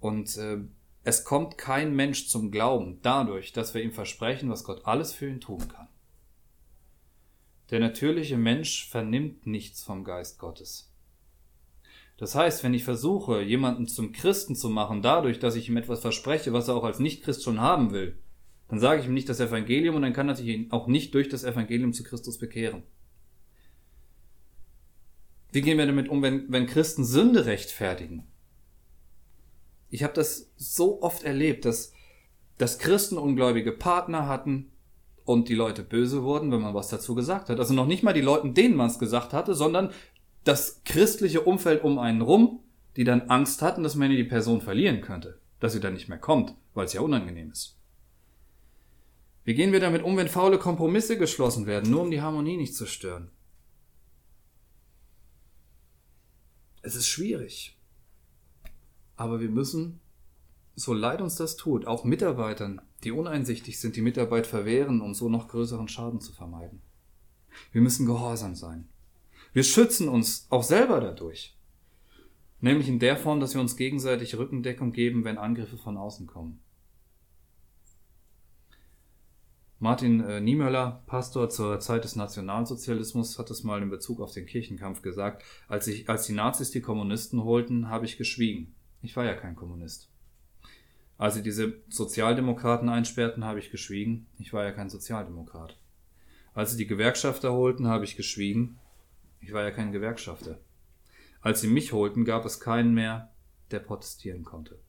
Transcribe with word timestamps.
Und 0.00 0.36
äh, 0.36 0.58
es 1.04 1.24
kommt 1.24 1.58
kein 1.58 1.94
Mensch 1.94 2.28
zum 2.28 2.50
Glauben 2.50 2.98
dadurch, 3.02 3.52
dass 3.52 3.74
wir 3.74 3.82
ihm 3.82 3.92
versprechen, 3.92 4.50
was 4.50 4.64
Gott 4.64 4.84
alles 4.84 5.12
für 5.12 5.28
ihn 5.28 5.40
tun 5.40 5.66
kann. 5.68 5.88
Der 7.70 7.80
natürliche 7.80 8.36
Mensch 8.36 8.88
vernimmt 8.88 9.46
nichts 9.46 9.82
vom 9.82 10.04
Geist 10.04 10.38
Gottes. 10.38 10.90
Das 12.16 12.34
heißt, 12.34 12.64
wenn 12.64 12.74
ich 12.74 12.82
versuche, 12.82 13.42
jemanden 13.42 13.86
zum 13.86 14.12
Christen 14.12 14.56
zu 14.56 14.68
machen, 14.68 15.02
dadurch, 15.02 15.38
dass 15.38 15.54
ich 15.54 15.68
ihm 15.68 15.76
etwas 15.76 16.00
verspreche, 16.00 16.52
was 16.52 16.68
er 16.68 16.74
auch 16.74 16.84
als 16.84 16.98
Nichtchrist 16.98 17.44
schon 17.44 17.60
haben 17.60 17.92
will, 17.92 18.18
dann 18.68 18.80
sage 18.80 19.00
ich 19.00 19.06
ihm 19.06 19.14
nicht 19.14 19.28
das 19.28 19.40
Evangelium 19.40 19.96
und 19.96 20.02
dann 20.02 20.12
kann 20.12 20.28
er 20.28 20.36
sich 20.36 20.70
auch 20.70 20.86
nicht 20.86 21.14
durch 21.14 21.28
das 21.28 21.44
Evangelium 21.44 21.92
zu 21.92 22.04
Christus 22.04 22.38
bekehren. 22.38 22.82
Wie 25.52 25.62
gehen 25.62 25.78
wir 25.78 25.86
damit 25.86 26.08
um, 26.08 26.22
wenn, 26.22 26.52
wenn 26.52 26.66
Christen 26.66 27.04
Sünde 27.04 27.46
rechtfertigen? 27.46 28.24
Ich 29.90 30.02
habe 30.02 30.12
das 30.12 30.52
so 30.56 31.00
oft 31.02 31.22
erlebt, 31.22 31.64
dass, 31.64 31.92
dass 32.58 32.78
Christen 32.78 33.16
ungläubige 33.16 33.72
Partner 33.72 34.28
hatten 34.28 34.70
und 35.24 35.48
die 35.48 35.54
Leute 35.54 35.82
böse 35.82 36.22
wurden, 36.22 36.52
wenn 36.52 36.60
man 36.60 36.74
was 36.74 36.88
dazu 36.88 37.14
gesagt 37.14 37.48
hat. 37.48 37.58
Also 37.58 37.72
noch 37.72 37.86
nicht 37.86 38.02
mal 38.02 38.12
die 38.12 38.20
Leuten, 38.20 38.52
denen 38.52 38.76
man 38.76 38.88
es 38.88 38.98
gesagt 38.98 39.32
hatte, 39.32 39.54
sondern 39.54 39.90
das 40.44 40.82
christliche 40.84 41.40
Umfeld 41.40 41.82
um 41.84 41.98
einen 41.98 42.20
rum, 42.20 42.60
die 42.96 43.04
dann 43.04 43.30
Angst 43.30 43.62
hatten, 43.62 43.82
dass 43.82 43.94
man 43.94 44.10
die 44.10 44.24
Person 44.24 44.60
verlieren 44.60 45.00
könnte, 45.00 45.40
dass 45.60 45.72
sie 45.72 45.80
dann 45.80 45.94
nicht 45.94 46.08
mehr 46.08 46.18
kommt, 46.18 46.54
weil 46.74 46.84
es 46.84 46.92
ja 46.92 47.00
unangenehm 47.00 47.50
ist. 47.50 47.77
Wie 49.48 49.54
gehen 49.54 49.72
wir 49.72 49.80
damit 49.80 50.02
um, 50.02 50.14
wenn 50.18 50.28
faule 50.28 50.58
Kompromisse 50.58 51.16
geschlossen 51.16 51.64
werden, 51.64 51.90
nur 51.90 52.02
um 52.02 52.10
die 52.10 52.20
Harmonie 52.20 52.58
nicht 52.58 52.74
zu 52.74 52.84
stören? 52.84 53.30
Es 56.82 56.94
ist 56.94 57.06
schwierig. 57.06 57.74
Aber 59.16 59.40
wir 59.40 59.48
müssen, 59.48 60.00
so 60.74 60.92
leid 60.92 61.22
uns 61.22 61.36
das 61.36 61.56
tut, 61.56 61.86
auch 61.86 62.04
Mitarbeitern, 62.04 62.82
die 63.04 63.10
uneinsichtig 63.10 63.80
sind, 63.80 63.96
die 63.96 64.02
Mitarbeit 64.02 64.46
verwehren, 64.46 65.00
um 65.00 65.14
so 65.14 65.30
noch 65.30 65.48
größeren 65.48 65.88
Schaden 65.88 66.20
zu 66.20 66.34
vermeiden. 66.34 66.82
Wir 67.72 67.80
müssen 67.80 68.04
gehorsam 68.04 68.54
sein. 68.54 68.86
Wir 69.54 69.64
schützen 69.64 70.10
uns 70.10 70.46
auch 70.50 70.62
selber 70.62 71.00
dadurch. 71.00 71.56
Nämlich 72.60 72.86
in 72.86 72.98
der 72.98 73.16
Form, 73.16 73.40
dass 73.40 73.54
wir 73.54 73.62
uns 73.62 73.78
gegenseitig 73.78 74.36
Rückendeckung 74.36 74.92
geben, 74.92 75.24
wenn 75.24 75.38
Angriffe 75.38 75.78
von 75.78 75.96
außen 75.96 76.26
kommen. 76.26 76.60
Martin 79.80 80.20
äh, 80.20 80.40
Niemöller, 80.40 81.04
Pastor 81.06 81.50
zur 81.50 81.78
Zeit 81.78 82.02
des 82.02 82.16
Nationalsozialismus, 82.16 83.38
hat 83.38 83.48
es 83.50 83.62
mal 83.62 83.80
in 83.80 83.90
Bezug 83.90 84.20
auf 84.20 84.32
den 84.32 84.44
Kirchenkampf 84.44 85.02
gesagt, 85.02 85.44
als, 85.68 85.86
ich, 85.86 86.08
als 86.08 86.26
die 86.26 86.32
Nazis 86.32 86.72
die 86.72 86.80
Kommunisten 86.80 87.44
holten, 87.44 87.88
habe 87.88 88.04
ich 88.04 88.18
geschwiegen. 88.18 88.74
Ich 89.02 89.16
war 89.16 89.24
ja 89.24 89.34
kein 89.34 89.54
Kommunist. 89.54 90.10
Als 91.16 91.34
sie 91.34 91.42
diese 91.44 91.74
Sozialdemokraten 91.88 92.88
einsperrten, 92.88 93.44
habe 93.44 93.60
ich 93.60 93.70
geschwiegen. 93.70 94.26
Ich 94.38 94.52
war 94.52 94.64
ja 94.64 94.72
kein 94.72 94.90
Sozialdemokrat. 94.90 95.78
Als 96.54 96.72
sie 96.72 96.78
die 96.78 96.86
Gewerkschafter 96.88 97.52
holten, 97.52 97.86
habe 97.86 98.04
ich 98.04 98.16
geschwiegen. 98.16 98.78
Ich 99.40 99.52
war 99.52 99.62
ja 99.62 99.70
kein 99.70 99.92
Gewerkschafter. 99.92 100.58
Als 101.40 101.60
sie 101.60 101.68
mich 101.68 101.92
holten, 101.92 102.24
gab 102.24 102.44
es 102.44 102.58
keinen 102.58 102.94
mehr, 102.94 103.32
der 103.70 103.78
protestieren 103.78 104.44
konnte. 104.44 104.80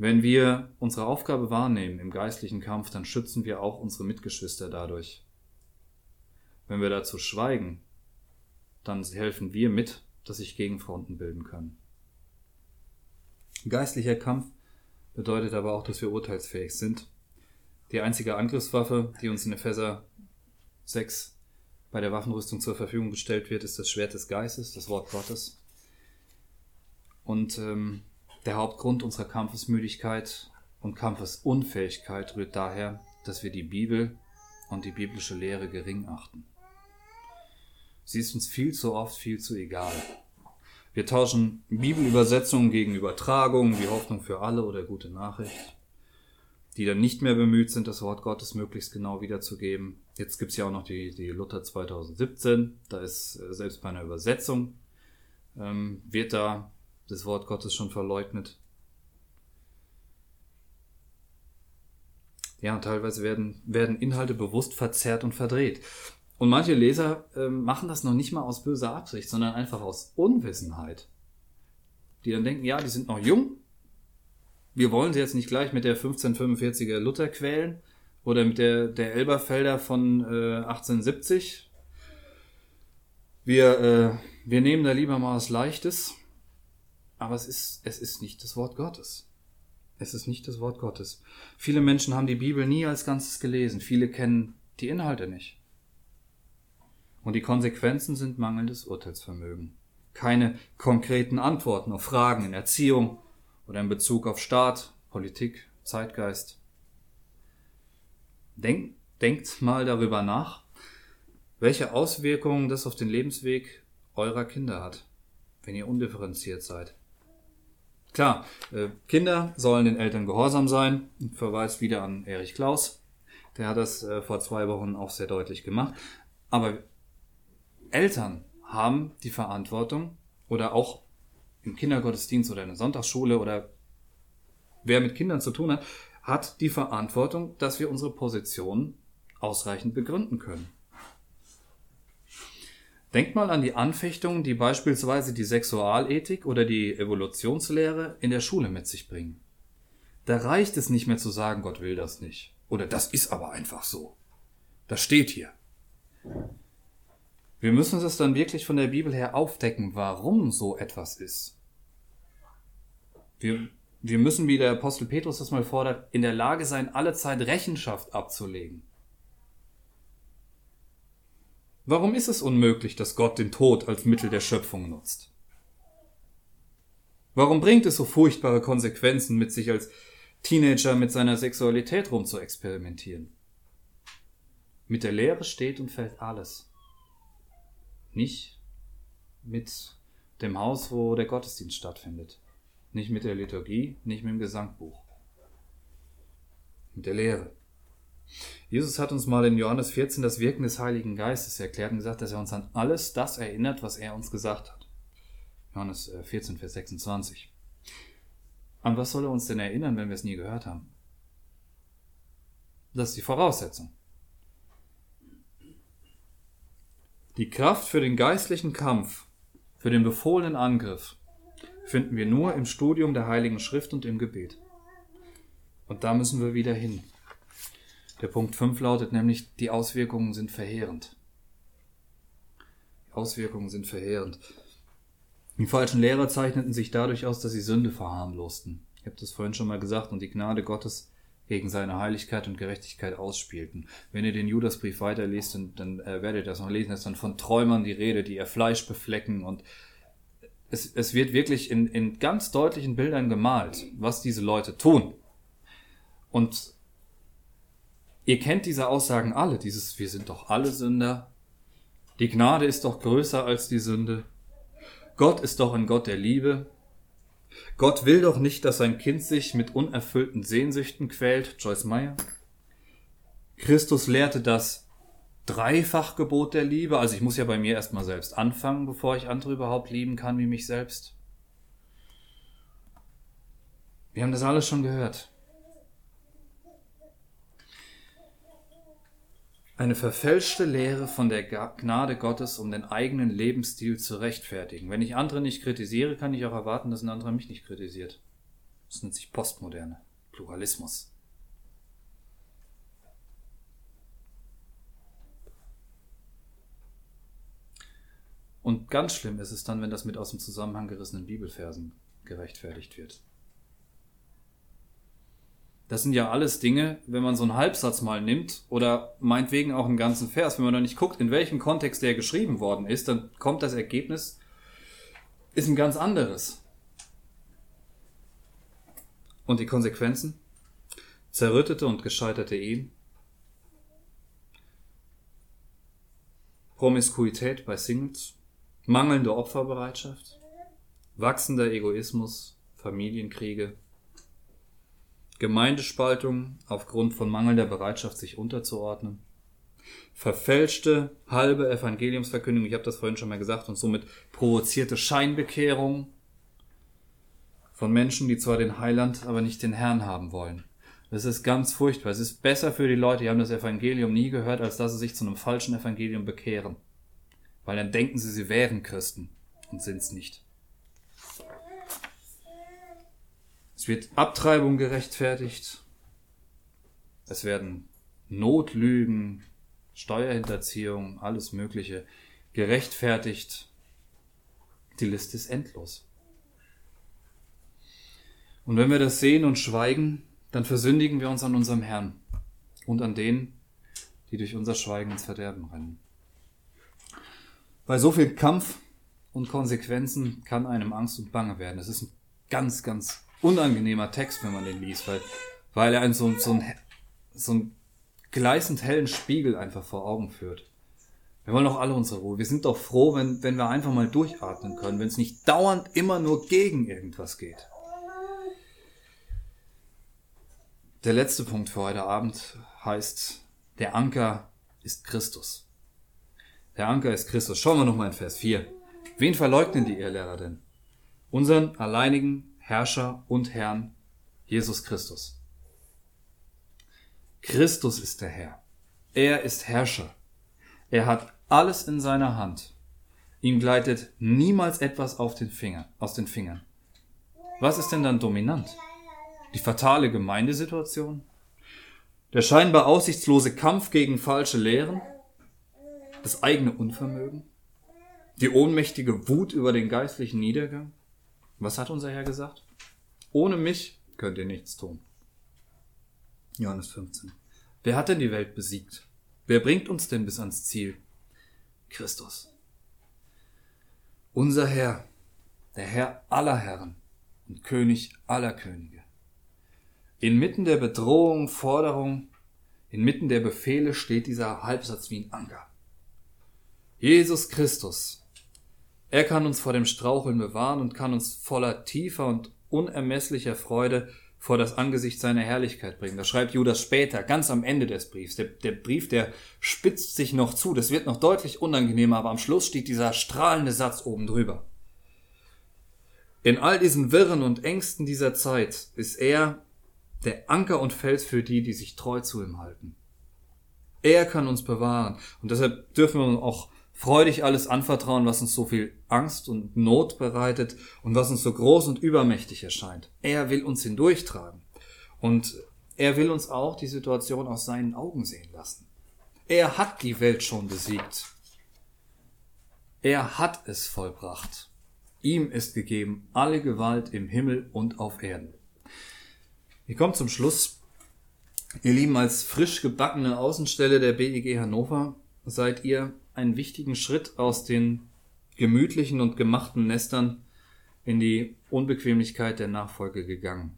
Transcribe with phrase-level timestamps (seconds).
[0.00, 5.26] Wenn wir unsere Aufgabe wahrnehmen im geistlichen Kampf, dann schützen wir auch unsere Mitgeschwister dadurch.
[6.68, 7.82] Wenn wir dazu schweigen,
[8.84, 11.78] dann helfen wir mit, dass sich Gegenfronten bilden können.
[13.68, 14.46] Geistlicher Kampf
[15.14, 17.08] bedeutet aber auch, dass wir urteilsfähig sind.
[17.90, 20.04] Die einzige Angriffswaffe, die uns in Epheser
[20.84, 21.36] 6
[21.90, 25.60] bei der Waffenrüstung zur Verfügung gestellt wird, ist das Schwert des Geistes, das Wort Gottes.
[27.24, 28.02] Und ähm,
[28.46, 34.16] der Hauptgrund unserer Kampfesmüdigkeit und Kampfesunfähigkeit rührt daher, dass wir die Bibel
[34.70, 36.44] und die biblische Lehre gering achten.
[38.04, 39.92] Sie ist uns viel zu oft viel zu egal.
[40.94, 45.76] Wir tauschen Bibelübersetzungen gegen Übertragungen wie Hoffnung für alle oder gute Nachricht,
[46.76, 50.00] die dann nicht mehr bemüht sind, das Wort Gottes möglichst genau wiederzugeben.
[50.16, 54.02] Jetzt gibt's ja auch noch die, die Luther 2017, da ist äh, selbst bei einer
[54.02, 54.74] Übersetzung,
[55.56, 56.72] ähm, wird da
[57.08, 58.58] das Wort Gottes schon verleugnet.
[62.60, 65.80] Ja, und teilweise werden, werden Inhalte bewusst verzerrt und verdreht.
[66.38, 70.12] Und manche Leser äh, machen das noch nicht mal aus böser Absicht, sondern einfach aus
[70.16, 71.08] Unwissenheit.
[72.24, 73.58] Die dann denken, ja, die sind noch jung.
[74.74, 77.80] Wir wollen sie jetzt nicht gleich mit der 1545er Luther quälen
[78.24, 81.70] oder mit der, der Elberfelder von äh, 1870.
[83.44, 86.14] Wir, äh, wir nehmen da lieber mal was Leichtes
[87.18, 89.28] aber es ist, es ist nicht das Wort Gottes.
[89.98, 91.22] Es ist nicht das Wort Gottes.
[91.56, 93.80] Viele Menschen haben die Bibel nie als Ganzes gelesen.
[93.80, 95.58] Viele kennen die Inhalte nicht.
[97.24, 99.76] Und die Konsequenzen sind mangelndes Urteilsvermögen.
[100.14, 103.18] Keine konkreten Antworten auf Fragen in Erziehung
[103.66, 106.60] oder in Bezug auf Staat, Politik, Zeitgeist.
[108.56, 110.62] Denk, denkt mal darüber nach,
[111.60, 113.82] welche Auswirkungen das auf den Lebensweg
[114.14, 115.06] eurer Kinder hat,
[115.64, 116.94] wenn ihr undifferenziert seid.
[118.12, 121.10] Klar, äh, Kinder sollen den Eltern gehorsam sein.
[121.34, 123.02] Verweist wieder an Erich Klaus.
[123.56, 125.94] Der hat das äh, vor zwei Wochen auch sehr deutlich gemacht.
[126.50, 126.78] Aber
[127.90, 130.16] Eltern haben die Verantwortung
[130.48, 131.02] oder auch
[131.62, 133.70] im Kindergottesdienst oder in der Sonntagsschule oder
[134.84, 135.84] wer mit Kindern zu tun hat,
[136.22, 138.94] hat die Verantwortung, dass wir unsere Position
[139.40, 140.68] ausreichend begründen können.
[143.14, 148.68] Denkt mal an die Anfechtungen, die beispielsweise die Sexualethik oder die Evolutionslehre in der Schule
[148.68, 149.40] mit sich bringen.
[150.26, 152.54] Da reicht es nicht mehr zu sagen, Gott will das nicht.
[152.68, 154.14] Oder das ist aber einfach so.
[154.86, 155.50] Das steht hier.
[157.60, 161.58] Wir müssen es dann wirklich von der Bibel her aufdecken, warum so etwas ist.
[163.40, 163.68] Wir,
[164.02, 167.40] wir müssen, wie der Apostel Petrus das mal fordert, in der Lage sein, alle Zeit
[167.40, 168.82] Rechenschaft abzulegen.
[171.90, 175.32] Warum ist es unmöglich, dass Gott den Tod als Mittel der Schöpfung nutzt?
[177.34, 179.88] Warum bringt es so furchtbare Konsequenzen mit sich als
[180.42, 183.32] Teenager mit seiner Sexualität rumzuexperimentieren?
[184.86, 186.70] Mit der Lehre steht und fällt alles.
[188.12, 188.60] Nicht
[189.42, 189.96] mit
[190.42, 192.38] dem Haus, wo der Gottesdienst stattfindet.
[192.92, 195.00] Nicht mit der Liturgie, nicht mit dem Gesangbuch.
[196.94, 197.57] Mit der Lehre.
[198.70, 202.20] Jesus hat uns mal in Johannes 14 das Wirken des Heiligen Geistes erklärt und gesagt,
[202.20, 204.88] dass er uns an alles das erinnert, was er uns gesagt hat.
[205.74, 207.52] Johannes 14, äh, Vers 26.
[208.82, 210.88] An was soll er uns denn erinnern, wenn wir es nie gehört haben?
[212.94, 213.92] Das ist die Voraussetzung.
[217.36, 219.26] Die Kraft für den geistlichen Kampf,
[219.76, 221.16] für den befohlenen Angriff,
[221.86, 224.58] finden wir nur im Studium der Heiligen Schrift und im Gebet.
[225.86, 227.02] Und da müssen wir wieder hin.
[228.20, 231.16] Der Punkt 5 lautet nämlich, die Auswirkungen sind verheerend.
[233.08, 234.38] Die Auswirkungen sind verheerend.
[235.56, 238.86] Die falschen Lehrer zeichneten sich dadurch aus, dass sie Sünde verharmlosten.
[238.96, 241.10] Ich habe das vorhin schon mal gesagt und die Gnade Gottes
[241.48, 243.88] gegen seine Heiligkeit und Gerechtigkeit ausspielten.
[244.12, 247.16] Wenn ihr den Judasbrief weiterliest, dann, dann äh, werdet ihr das noch lesen, ist dann
[247.16, 249.62] von Träumern die Rede, die ihr Fleisch beflecken und
[250.70, 255.14] es, es wird wirklich in, in ganz deutlichen Bildern gemalt, was diese Leute tun.
[256.30, 256.74] Und
[258.28, 261.30] ihr kennt diese Aussagen alle, dieses wir sind doch alle Sünder,
[262.18, 264.24] die Gnade ist doch größer als die Sünde,
[265.16, 266.66] Gott ist doch ein Gott der Liebe,
[267.78, 272.18] Gott will doch nicht, dass sein Kind sich mit unerfüllten Sehnsüchten quält, Joyce Meyer.
[273.56, 274.86] Christus lehrte das
[275.46, 279.54] Dreifachgebot der Liebe, also ich muss ja bei mir erstmal selbst anfangen, bevor ich andere
[279.54, 281.16] überhaupt lieben kann wie mich selbst.
[284.12, 285.30] Wir haben das alles schon gehört.
[289.78, 294.90] Eine verfälschte Lehre von der Gnade Gottes, um den eigenen Lebensstil zu rechtfertigen.
[294.90, 298.20] Wenn ich andere nicht kritisiere, kann ich auch erwarten, dass ein anderer mich nicht kritisiert.
[298.90, 300.00] Das nennt sich Postmoderne.
[300.32, 301.12] Pluralismus.
[308.62, 311.92] Und ganz schlimm ist es dann, wenn das mit aus dem Zusammenhang gerissenen Bibelversen
[312.24, 313.22] gerechtfertigt wird.
[315.88, 319.86] Das sind ja alles Dinge, wenn man so einen Halbsatz mal nimmt oder meinetwegen auch
[319.86, 323.08] einen ganzen Vers, wenn man da nicht guckt, in welchem Kontext der geschrieben worden ist,
[323.08, 324.38] dann kommt das Ergebnis,
[325.54, 326.62] ist ein ganz anderes.
[329.46, 330.38] Und die Konsequenzen?
[331.30, 332.92] Zerrüttete und gescheiterte Ehen,
[336.76, 338.34] Promiskuität bei Singles,
[338.86, 340.38] mangelnde Opferbereitschaft,
[341.16, 343.76] wachsender Egoismus, Familienkriege,
[345.38, 349.20] Gemeindespaltung aufgrund von mangelnder Bereitschaft, sich unterzuordnen,
[350.12, 356.08] verfälschte halbe Evangeliumsverkündigung, ich habe das vorhin schon mal gesagt, und somit provozierte Scheinbekehrung
[357.72, 360.64] von Menschen, die zwar den Heiland, aber nicht den Herrn haben wollen.
[361.10, 362.10] Das ist ganz furchtbar.
[362.10, 364.98] Es ist besser für die Leute, die haben das Evangelium nie gehört, als dass sie
[364.98, 366.76] sich zu einem falschen Evangelium bekehren.
[367.64, 369.30] Weil dann denken sie, sie wären Christen
[369.70, 370.44] und sind es nicht.
[373.78, 375.84] Es wird Abtreibung gerechtfertigt.
[377.28, 377.88] Es werden
[378.28, 379.44] Notlügen,
[379.94, 382.04] Steuerhinterziehung, alles Mögliche
[382.54, 383.68] gerechtfertigt.
[384.98, 386.04] Die Liste ist endlos.
[388.66, 392.18] Und wenn wir das sehen und schweigen, dann versündigen wir uns an unserem Herrn
[392.84, 393.60] und an denen,
[394.32, 396.00] die durch unser Schweigen ins Verderben rennen.
[397.86, 398.78] Bei so viel Kampf
[399.32, 401.78] und Konsequenzen kann einem Angst und Bange werden.
[401.78, 402.12] Es ist ein
[402.50, 405.20] ganz, ganz unangenehmer Text, wenn man den liest, weil,
[405.74, 406.64] weil er einen so, so, einen,
[407.34, 407.76] so einen
[408.30, 410.64] gleißend hellen Spiegel einfach vor Augen führt.
[411.44, 412.36] Wir wollen doch alle unsere Ruhe.
[412.36, 415.88] Wir sind doch froh, wenn, wenn wir einfach mal durchatmen können, wenn es nicht dauernd
[415.94, 417.68] immer nur gegen irgendwas geht.
[421.04, 423.40] Der letzte Punkt für heute Abend heißt,
[423.78, 424.50] der Anker
[424.82, 425.66] ist Christus.
[426.76, 427.58] Der Anker ist Christus.
[427.58, 428.66] Schauen wir nochmal in Vers 4.
[429.16, 430.58] Wen verleugnen die Irrlehrer denn?
[431.30, 433.94] Unseren alleinigen Herrscher und Herrn
[434.44, 435.40] Jesus Christus.
[437.40, 438.62] Christus ist der Herr.
[439.14, 440.14] Er ist Herrscher.
[440.90, 442.74] Er hat alles in seiner Hand.
[443.40, 446.60] Ihm gleitet niemals etwas auf den Finger, aus den Fingern.
[447.58, 448.76] Was ist denn dann dominant?
[449.54, 451.22] Die fatale Gemeindesituation?
[452.34, 455.00] Der scheinbar aussichtslose Kampf gegen falsche Lehren?
[456.22, 457.44] Das eigene Unvermögen?
[458.36, 460.92] Die ohnmächtige Wut über den geistlichen Niedergang?
[461.58, 462.62] Was hat unser Herr gesagt?
[463.32, 465.00] Ohne mich könnt ihr nichts tun.
[466.58, 467.32] Johannes 15.
[467.84, 469.08] Wer hat denn die Welt besiegt?
[469.46, 470.96] Wer bringt uns denn bis ans Ziel?
[471.88, 472.52] Christus.
[474.32, 475.08] Unser Herr,
[475.74, 476.96] der Herr aller Herren
[477.48, 479.02] und König aller Könige.
[480.20, 482.28] Inmitten der Bedrohung, Forderung,
[482.90, 485.66] inmitten der Befehle steht dieser Halbsatz wie ein Anker.
[486.98, 488.27] Jesus Christus,
[489.10, 494.08] er kann uns vor dem Straucheln bewahren und kann uns voller tiefer und unermesslicher Freude
[494.38, 496.16] vor das Angesicht seiner Herrlichkeit bringen.
[496.16, 498.36] Das schreibt Judas später, ganz am Ende des Briefs.
[498.36, 500.74] Der, der, Brief, der spitzt sich noch zu.
[500.74, 504.64] Das wird noch deutlich unangenehmer, aber am Schluss steht dieser strahlende Satz oben drüber.
[506.44, 509.62] In all diesen Wirren und Ängsten dieser Zeit ist er
[510.24, 512.94] der Anker und Fels für die, die sich treu zu ihm halten.
[514.02, 515.18] Er kann uns bewahren.
[515.42, 516.68] Und deshalb dürfen wir auch
[516.98, 520.74] freudig alles anvertrauen, was uns so viel Angst und Not bereitet
[521.04, 523.08] und was uns so groß und übermächtig erscheint.
[523.22, 524.62] Er will uns hindurchtragen.
[525.20, 525.54] Und
[525.96, 528.88] er will uns auch die Situation aus seinen Augen sehen lassen.
[529.46, 531.26] Er hat die Welt schon besiegt.
[533.00, 534.68] Er hat es vollbracht.
[535.22, 538.54] Ihm ist gegeben alle Gewalt im Himmel und auf Erden.
[539.86, 540.80] Wir kommen zum Schluss
[541.84, 547.64] Ihr Lieben, als frisch gebackene Außenstelle der BEG Hannover seid ihr einen wichtigen Schritt aus
[547.64, 548.08] den
[548.56, 550.44] gemütlichen und gemachten Nestern
[551.04, 553.74] in die Unbequemlichkeit der Nachfolge gegangen.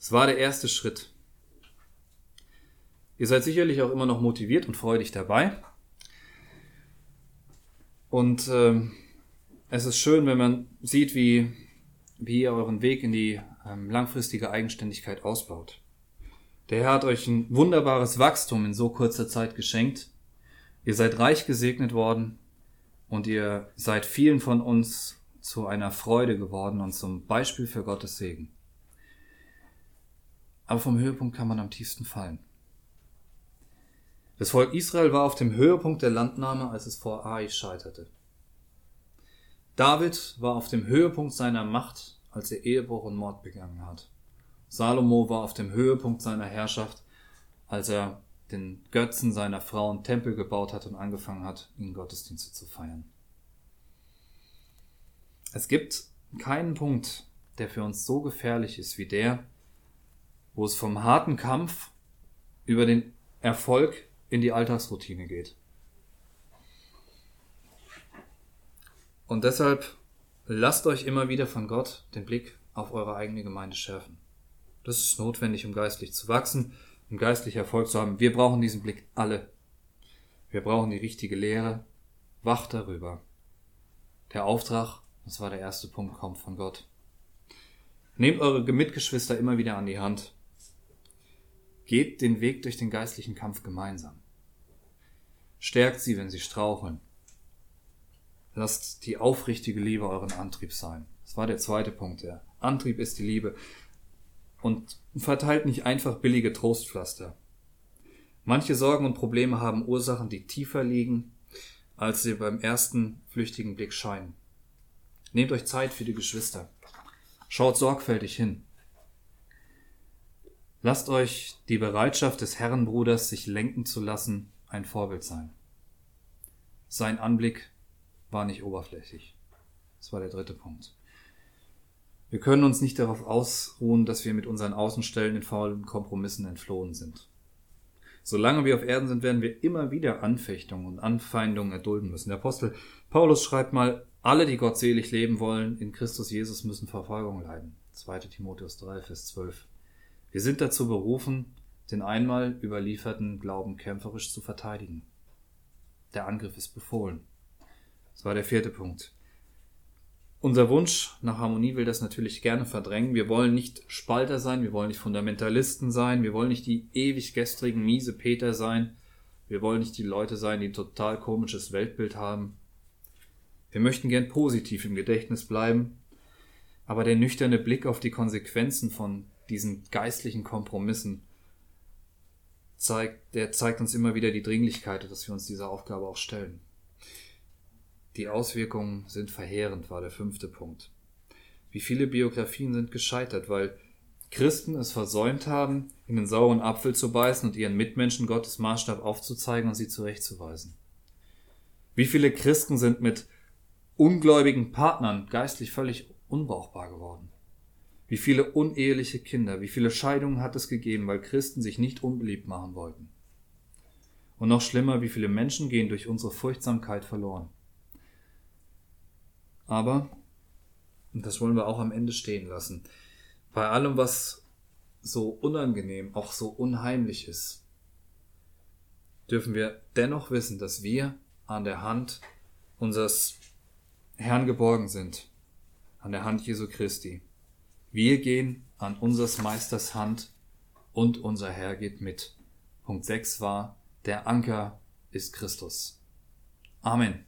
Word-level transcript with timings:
Es 0.00 0.12
war 0.12 0.26
der 0.26 0.38
erste 0.38 0.68
Schritt. 0.68 1.12
Ihr 3.18 3.26
seid 3.26 3.44
sicherlich 3.44 3.82
auch 3.82 3.90
immer 3.90 4.06
noch 4.06 4.20
motiviert 4.20 4.66
und 4.66 4.76
freudig 4.76 5.12
dabei. 5.12 5.58
Und 8.08 8.48
äh, 8.48 8.80
es 9.68 9.84
ist 9.84 9.98
schön, 9.98 10.24
wenn 10.26 10.38
man 10.38 10.68
sieht, 10.80 11.14
wie, 11.14 11.52
wie 12.18 12.40
ihr 12.40 12.52
euren 12.52 12.80
Weg 12.80 13.02
in 13.02 13.12
die 13.12 13.40
ähm, 13.66 13.90
langfristige 13.90 14.50
Eigenständigkeit 14.50 15.22
ausbaut. 15.22 15.82
Der 16.70 16.82
Herr 16.82 16.92
hat 16.94 17.04
euch 17.04 17.26
ein 17.26 17.46
wunderbares 17.50 18.18
Wachstum 18.18 18.64
in 18.64 18.74
so 18.74 18.88
kurzer 18.88 19.28
Zeit 19.28 19.54
geschenkt. 19.54 20.11
Ihr 20.84 20.94
seid 20.94 21.18
reich 21.18 21.46
gesegnet 21.46 21.92
worden 21.92 22.38
und 23.08 23.26
ihr 23.26 23.70
seid 23.76 24.04
vielen 24.04 24.40
von 24.40 24.60
uns 24.60 25.20
zu 25.40 25.66
einer 25.66 25.90
Freude 25.90 26.38
geworden 26.38 26.80
und 26.80 26.92
zum 26.92 27.26
Beispiel 27.26 27.66
für 27.66 27.84
Gottes 27.84 28.16
Segen. 28.16 28.52
Aber 30.66 30.80
vom 30.80 30.98
Höhepunkt 30.98 31.36
kann 31.36 31.48
man 31.48 31.60
am 31.60 31.70
tiefsten 31.70 32.04
fallen. 32.04 32.38
Das 34.38 34.50
Volk 34.50 34.74
Israel 34.74 35.12
war 35.12 35.24
auf 35.24 35.34
dem 35.34 35.54
Höhepunkt 35.54 36.02
der 36.02 36.10
Landnahme, 36.10 36.70
als 36.70 36.86
es 36.86 36.96
vor 36.96 37.26
Ai 37.26 37.48
scheiterte. 37.48 38.08
David 39.76 40.36
war 40.40 40.56
auf 40.56 40.68
dem 40.68 40.86
Höhepunkt 40.86 41.32
seiner 41.32 41.64
Macht, 41.64 42.18
als 42.30 42.50
er 42.50 42.64
Ehebruch 42.64 43.04
und 43.04 43.14
Mord 43.14 43.42
begangen 43.42 43.86
hat. 43.86 44.08
Salomo 44.68 45.28
war 45.28 45.42
auf 45.42 45.54
dem 45.54 45.70
Höhepunkt 45.70 46.22
seiner 46.22 46.46
Herrschaft, 46.46 47.02
als 47.68 47.88
er 47.88 48.22
den 48.52 48.84
Götzen 48.90 49.32
seiner 49.32 49.60
Frauen 49.60 50.04
Tempel 50.04 50.34
gebaut 50.34 50.72
hat 50.72 50.86
und 50.86 50.94
angefangen 50.94 51.44
hat, 51.44 51.70
ihnen 51.78 51.94
Gottesdienste 51.94 52.52
zu 52.52 52.66
feiern. 52.66 53.04
Es 55.52 55.68
gibt 55.68 56.04
keinen 56.38 56.74
Punkt, 56.74 57.26
der 57.58 57.68
für 57.68 57.82
uns 57.82 58.06
so 58.06 58.20
gefährlich 58.22 58.78
ist 58.78 58.98
wie 58.98 59.06
der, 59.06 59.44
wo 60.54 60.64
es 60.64 60.74
vom 60.74 61.02
harten 61.02 61.36
Kampf 61.36 61.90
über 62.64 62.86
den 62.86 63.12
Erfolg 63.40 64.08
in 64.30 64.40
die 64.40 64.52
Alltagsroutine 64.52 65.26
geht. 65.26 65.56
Und 69.26 69.44
deshalb 69.44 69.96
lasst 70.46 70.86
euch 70.86 71.04
immer 71.04 71.28
wieder 71.28 71.46
von 71.46 71.68
Gott 71.68 72.04
den 72.14 72.24
Blick 72.24 72.58
auf 72.74 72.92
eure 72.92 73.16
eigene 73.16 73.42
Gemeinde 73.42 73.76
schärfen. 73.76 74.18
Das 74.84 74.98
ist 74.98 75.18
notwendig, 75.18 75.64
um 75.64 75.72
geistlich 75.72 76.12
zu 76.12 76.28
wachsen, 76.28 76.72
um 77.12 77.18
geistlich 77.18 77.56
Erfolg 77.56 77.88
zu 77.88 78.00
haben. 78.00 78.18
Wir 78.18 78.32
brauchen 78.32 78.62
diesen 78.62 78.82
Blick 78.82 79.06
alle. 79.14 79.52
Wir 80.50 80.62
brauchen 80.62 80.90
die 80.90 80.96
richtige 80.96 81.36
Lehre. 81.36 81.84
Wacht 82.42 82.72
darüber. 82.72 83.22
Der 84.32 84.46
Auftrag, 84.46 85.02
das 85.26 85.38
war 85.38 85.50
der 85.50 85.60
erste 85.60 85.88
Punkt, 85.88 86.14
kommt 86.14 86.38
von 86.38 86.56
Gott. 86.56 86.88
Nehmt 88.16 88.40
eure 88.40 88.64
Mitgeschwister 88.72 89.38
immer 89.38 89.58
wieder 89.58 89.76
an 89.76 89.84
die 89.84 89.98
Hand. 89.98 90.34
Geht 91.84 92.22
den 92.22 92.40
Weg 92.40 92.62
durch 92.62 92.78
den 92.78 92.88
geistlichen 92.88 93.34
Kampf 93.34 93.62
gemeinsam. 93.62 94.14
Stärkt 95.58 96.00
sie, 96.00 96.16
wenn 96.16 96.30
sie 96.30 96.40
straucheln. 96.40 96.98
Lasst 98.54 99.04
die 99.04 99.18
aufrichtige 99.18 99.80
Liebe 99.80 100.08
euren 100.08 100.32
Antrieb 100.32 100.72
sein. 100.72 101.04
Das 101.24 101.36
war 101.36 101.46
der 101.46 101.58
zweite 101.58 101.92
Punkt. 101.92 102.22
Der 102.22 102.42
Antrieb 102.58 102.98
ist 102.98 103.18
die 103.18 103.26
Liebe. 103.26 103.54
Und 104.62 104.96
verteilt 105.16 105.66
nicht 105.66 105.84
einfach 105.84 106.18
billige 106.18 106.52
Trostpflaster. 106.52 107.36
Manche 108.44 108.74
Sorgen 108.74 109.06
und 109.06 109.14
Probleme 109.14 109.60
haben 109.60 109.86
Ursachen, 109.86 110.28
die 110.28 110.46
tiefer 110.46 110.82
liegen, 110.82 111.32
als 111.96 112.22
sie 112.22 112.34
beim 112.34 112.60
ersten 112.60 113.20
flüchtigen 113.28 113.76
Blick 113.76 113.92
scheinen. 113.92 114.34
Nehmt 115.32 115.52
euch 115.52 115.64
Zeit 115.64 115.92
für 115.92 116.04
die 116.04 116.14
Geschwister. 116.14 116.68
Schaut 117.48 117.76
sorgfältig 117.76 118.34
hin. 118.36 118.64
Lasst 120.82 121.08
euch 121.08 121.56
die 121.68 121.78
Bereitschaft 121.78 122.40
des 122.40 122.58
Herrenbruders, 122.58 123.28
sich 123.28 123.46
lenken 123.46 123.86
zu 123.86 124.00
lassen, 124.00 124.50
ein 124.68 124.84
Vorbild 124.84 125.22
sein. 125.22 125.50
Sein 126.88 127.18
Anblick 127.18 127.70
war 128.30 128.44
nicht 128.44 128.64
oberflächlich. 128.64 129.36
Das 129.98 130.12
war 130.12 130.20
der 130.20 130.30
dritte 130.30 130.54
Punkt. 130.54 130.94
Wir 132.32 132.40
können 132.40 132.64
uns 132.64 132.80
nicht 132.80 132.98
darauf 132.98 133.26
ausruhen, 133.26 134.06
dass 134.06 134.24
wir 134.24 134.32
mit 134.32 134.46
unseren 134.46 134.72
Außenstellen 134.72 135.36
in 135.36 135.42
faulen 135.42 135.84
Kompromissen 135.84 136.46
entflohen 136.46 136.94
sind. 136.94 137.28
Solange 138.22 138.64
wir 138.64 138.74
auf 138.74 138.82
Erden 138.82 139.06
sind, 139.06 139.22
werden 139.22 139.42
wir 139.42 139.62
immer 139.62 139.90
wieder 139.90 140.22
Anfechtungen 140.22 140.86
und 140.86 140.98
Anfeindungen 140.98 141.74
erdulden 141.74 142.10
müssen. 142.10 142.30
Der 142.30 142.38
Apostel 142.38 142.74
Paulus 143.10 143.44
schreibt 143.44 143.74
mal, 143.74 144.06
alle, 144.22 144.46
die 144.46 144.56
Gott 144.56 144.78
selig 144.78 145.10
leben 145.10 145.40
wollen, 145.40 145.76
in 145.76 145.92
Christus 145.92 146.30
Jesus 146.30 146.64
müssen 146.64 146.88
Verfolgung 146.88 147.42
leiden. 147.42 147.76
2. 147.90 148.20
Timotheus 148.20 148.78
3, 148.78 149.02
Vers 149.02 149.26
12. 149.26 149.66
Wir 150.30 150.40
sind 150.40 150.62
dazu 150.62 150.88
berufen, 150.88 151.54
den 151.90 152.00
einmal 152.00 152.58
überlieferten 152.62 153.40
Glauben 153.40 153.76
kämpferisch 153.76 154.32
zu 154.32 154.40
verteidigen. 154.40 155.02
Der 156.14 156.26
Angriff 156.26 156.56
ist 156.56 156.68
befohlen. 156.68 157.26
Das 158.14 158.24
war 158.24 158.32
der 158.32 158.44
vierte 158.44 158.70
Punkt. 158.70 159.12
Unser 160.42 160.68
Wunsch 160.68 161.12
nach 161.22 161.38
Harmonie 161.38 161.76
will 161.76 161.84
das 161.84 162.00
natürlich 162.00 162.42
gerne 162.42 162.66
verdrängen. 162.66 163.14
Wir 163.14 163.28
wollen 163.28 163.54
nicht 163.54 163.84
Spalter 163.86 164.40
sein, 164.40 164.64
wir 164.64 164.72
wollen 164.72 164.88
nicht 164.88 164.98
Fundamentalisten 164.98 165.92
sein, 165.92 166.24
wir 166.24 166.32
wollen 166.32 166.48
nicht 166.48 166.66
die 166.66 166.88
ewig 166.92 167.32
gestrigen 167.32 167.84
miese 167.84 168.12
Peter 168.12 168.52
sein, 168.52 168.96
wir 169.46 169.62
wollen 169.62 169.78
nicht 169.78 169.96
die 169.96 170.02
Leute 170.02 170.36
sein, 170.36 170.58
die 170.58 170.66
ein 170.66 170.72
total 170.72 171.20
komisches 171.20 171.70
Weltbild 171.70 172.16
haben. 172.16 172.56
Wir 173.70 173.80
möchten 173.80 174.08
gern 174.08 174.28
positiv 174.28 174.84
im 174.84 174.96
Gedächtnis 174.96 175.44
bleiben, 175.44 175.98
aber 176.86 177.04
der 177.04 177.14
nüchterne 177.14 177.60
Blick 177.60 177.86
auf 177.86 178.00
die 178.00 178.10
Konsequenzen 178.10 178.90
von 178.90 179.26
diesen 179.48 179.84
geistlichen 179.92 180.42
Kompromissen 180.42 181.22
zeigt, 182.78 183.32
der 183.36 183.52
zeigt 183.52 183.80
uns 183.80 183.94
immer 183.94 184.16
wieder 184.16 184.32
die 184.32 184.42
Dringlichkeit, 184.42 185.08
dass 185.08 185.28
wir 185.28 185.34
uns 185.34 185.46
dieser 185.46 185.70
Aufgabe 185.70 186.04
auch 186.04 186.16
stellen. 186.16 186.58
Die 188.16 188.28
Auswirkungen 188.28 189.04
sind 189.08 189.30
verheerend, 189.30 189.90
war 189.90 190.00
der 190.00 190.10
fünfte 190.10 190.48
Punkt. 190.48 190.90
Wie 191.70 191.80
viele 191.80 192.06
Biografien 192.06 192.74
sind 192.74 192.90
gescheitert, 192.90 193.48
weil 193.48 193.78
Christen 194.30 194.76
es 194.76 194.92
versäumt 194.92 195.46
haben, 195.46 195.88
in 196.06 196.16
den 196.16 196.26
sauren 196.26 196.60
Apfel 196.60 196.94
zu 196.94 197.12
beißen 197.12 197.48
und 197.48 197.56
ihren 197.56 197.76
Mitmenschen 197.76 198.26
Gottes 198.26 198.58
Maßstab 198.58 199.02
aufzuzeigen 199.02 199.68
und 199.68 199.74
sie 199.74 199.88
zurechtzuweisen. 199.88 200.74
Wie 201.94 202.06
viele 202.06 202.30
Christen 202.32 202.78
sind 202.78 203.00
mit 203.00 203.26
ungläubigen 203.96 204.72
Partnern 204.72 205.26
geistlich 205.30 205.70
völlig 205.70 206.10
unbrauchbar 206.28 206.90
geworden? 206.90 207.28
Wie 208.08 208.16
viele 208.18 208.52
uneheliche 208.52 209.18
Kinder, 209.20 209.60
wie 209.62 209.68
viele 209.68 209.90
Scheidungen 209.90 210.40
hat 210.40 210.56
es 210.56 210.68
gegeben, 210.68 211.06
weil 211.06 211.20
Christen 211.20 211.62
sich 211.62 211.78
nicht 211.78 212.02
unbeliebt 212.02 212.46
machen 212.46 212.74
wollten? 212.74 213.08
Und 214.38 214.48
noch 214.48 214.60
schlimmer, 214.60 215.00
wie 215.00 215.08
viele 215.08 215.28
Menschen 215.28 215.68
gehen 215.68 215.88
durch 215.88 216.08
unsere 216.08 216.32
Furchtsamkeit 216.32 217.04
verloren? 217.04 217.48
Aber, 219.72 220.10
und 221.14 221.24
das 221.24 221.40
wollen 221.40 221.56
wir 221.56 221.66
auch 221.66 221.78
am 221.78 221.92
Ende 221.92 222.12
stehen 222.12 222.46
lassen, 222.46 222.82
bei 223.54 223.70
allem, 223.70 223.96
was 223.96 224.44
so 225.00 225.30
unangenehm, 225.30 226.14
auch 226.14 226.32
so 226.32 226.50
unheimlich 226.50 227.26
ist, 227.26 227.64
dürfen 229.30 229.54
wir 229.54 229.80
dennoch 229.96 230.30
wissen, 230.30 230.58
dass 230.58 230.82
wir 230.82 231.14
an 231.46 231.64
der 231.64 231.80
Hand 231.80 232.20
unseres 232.78 233.38
Herrn 234.16 234.44
geborgen 234.44 234.88
sind, 234.88 235.30
an 236.00 236.12
der 236.12 236.22
Hand 236.22 236.46
Jesu 236.46 236.68
Christi. 236.68 237.22
Wir 237.92 238.20
gehen 238.20 238.66
an 238.76 238.98
unseres 238.98 239.38
Meisters 239.38 239.94
Hand 239.94 240.34
und 240.92 241.16
unser 241.16 241.50
Herr 241.50 241.76
geht 241.76 242.02
mit. 242.02 242.36
Punkt 242.84 243.06
6 243.06 243.40
war, 243.40 243.78
der 244.04 244.26
Anker 244.26 244.82
ist 245.12 245.32
Christus. 245.32 245.98
Amen. 246.82 247.24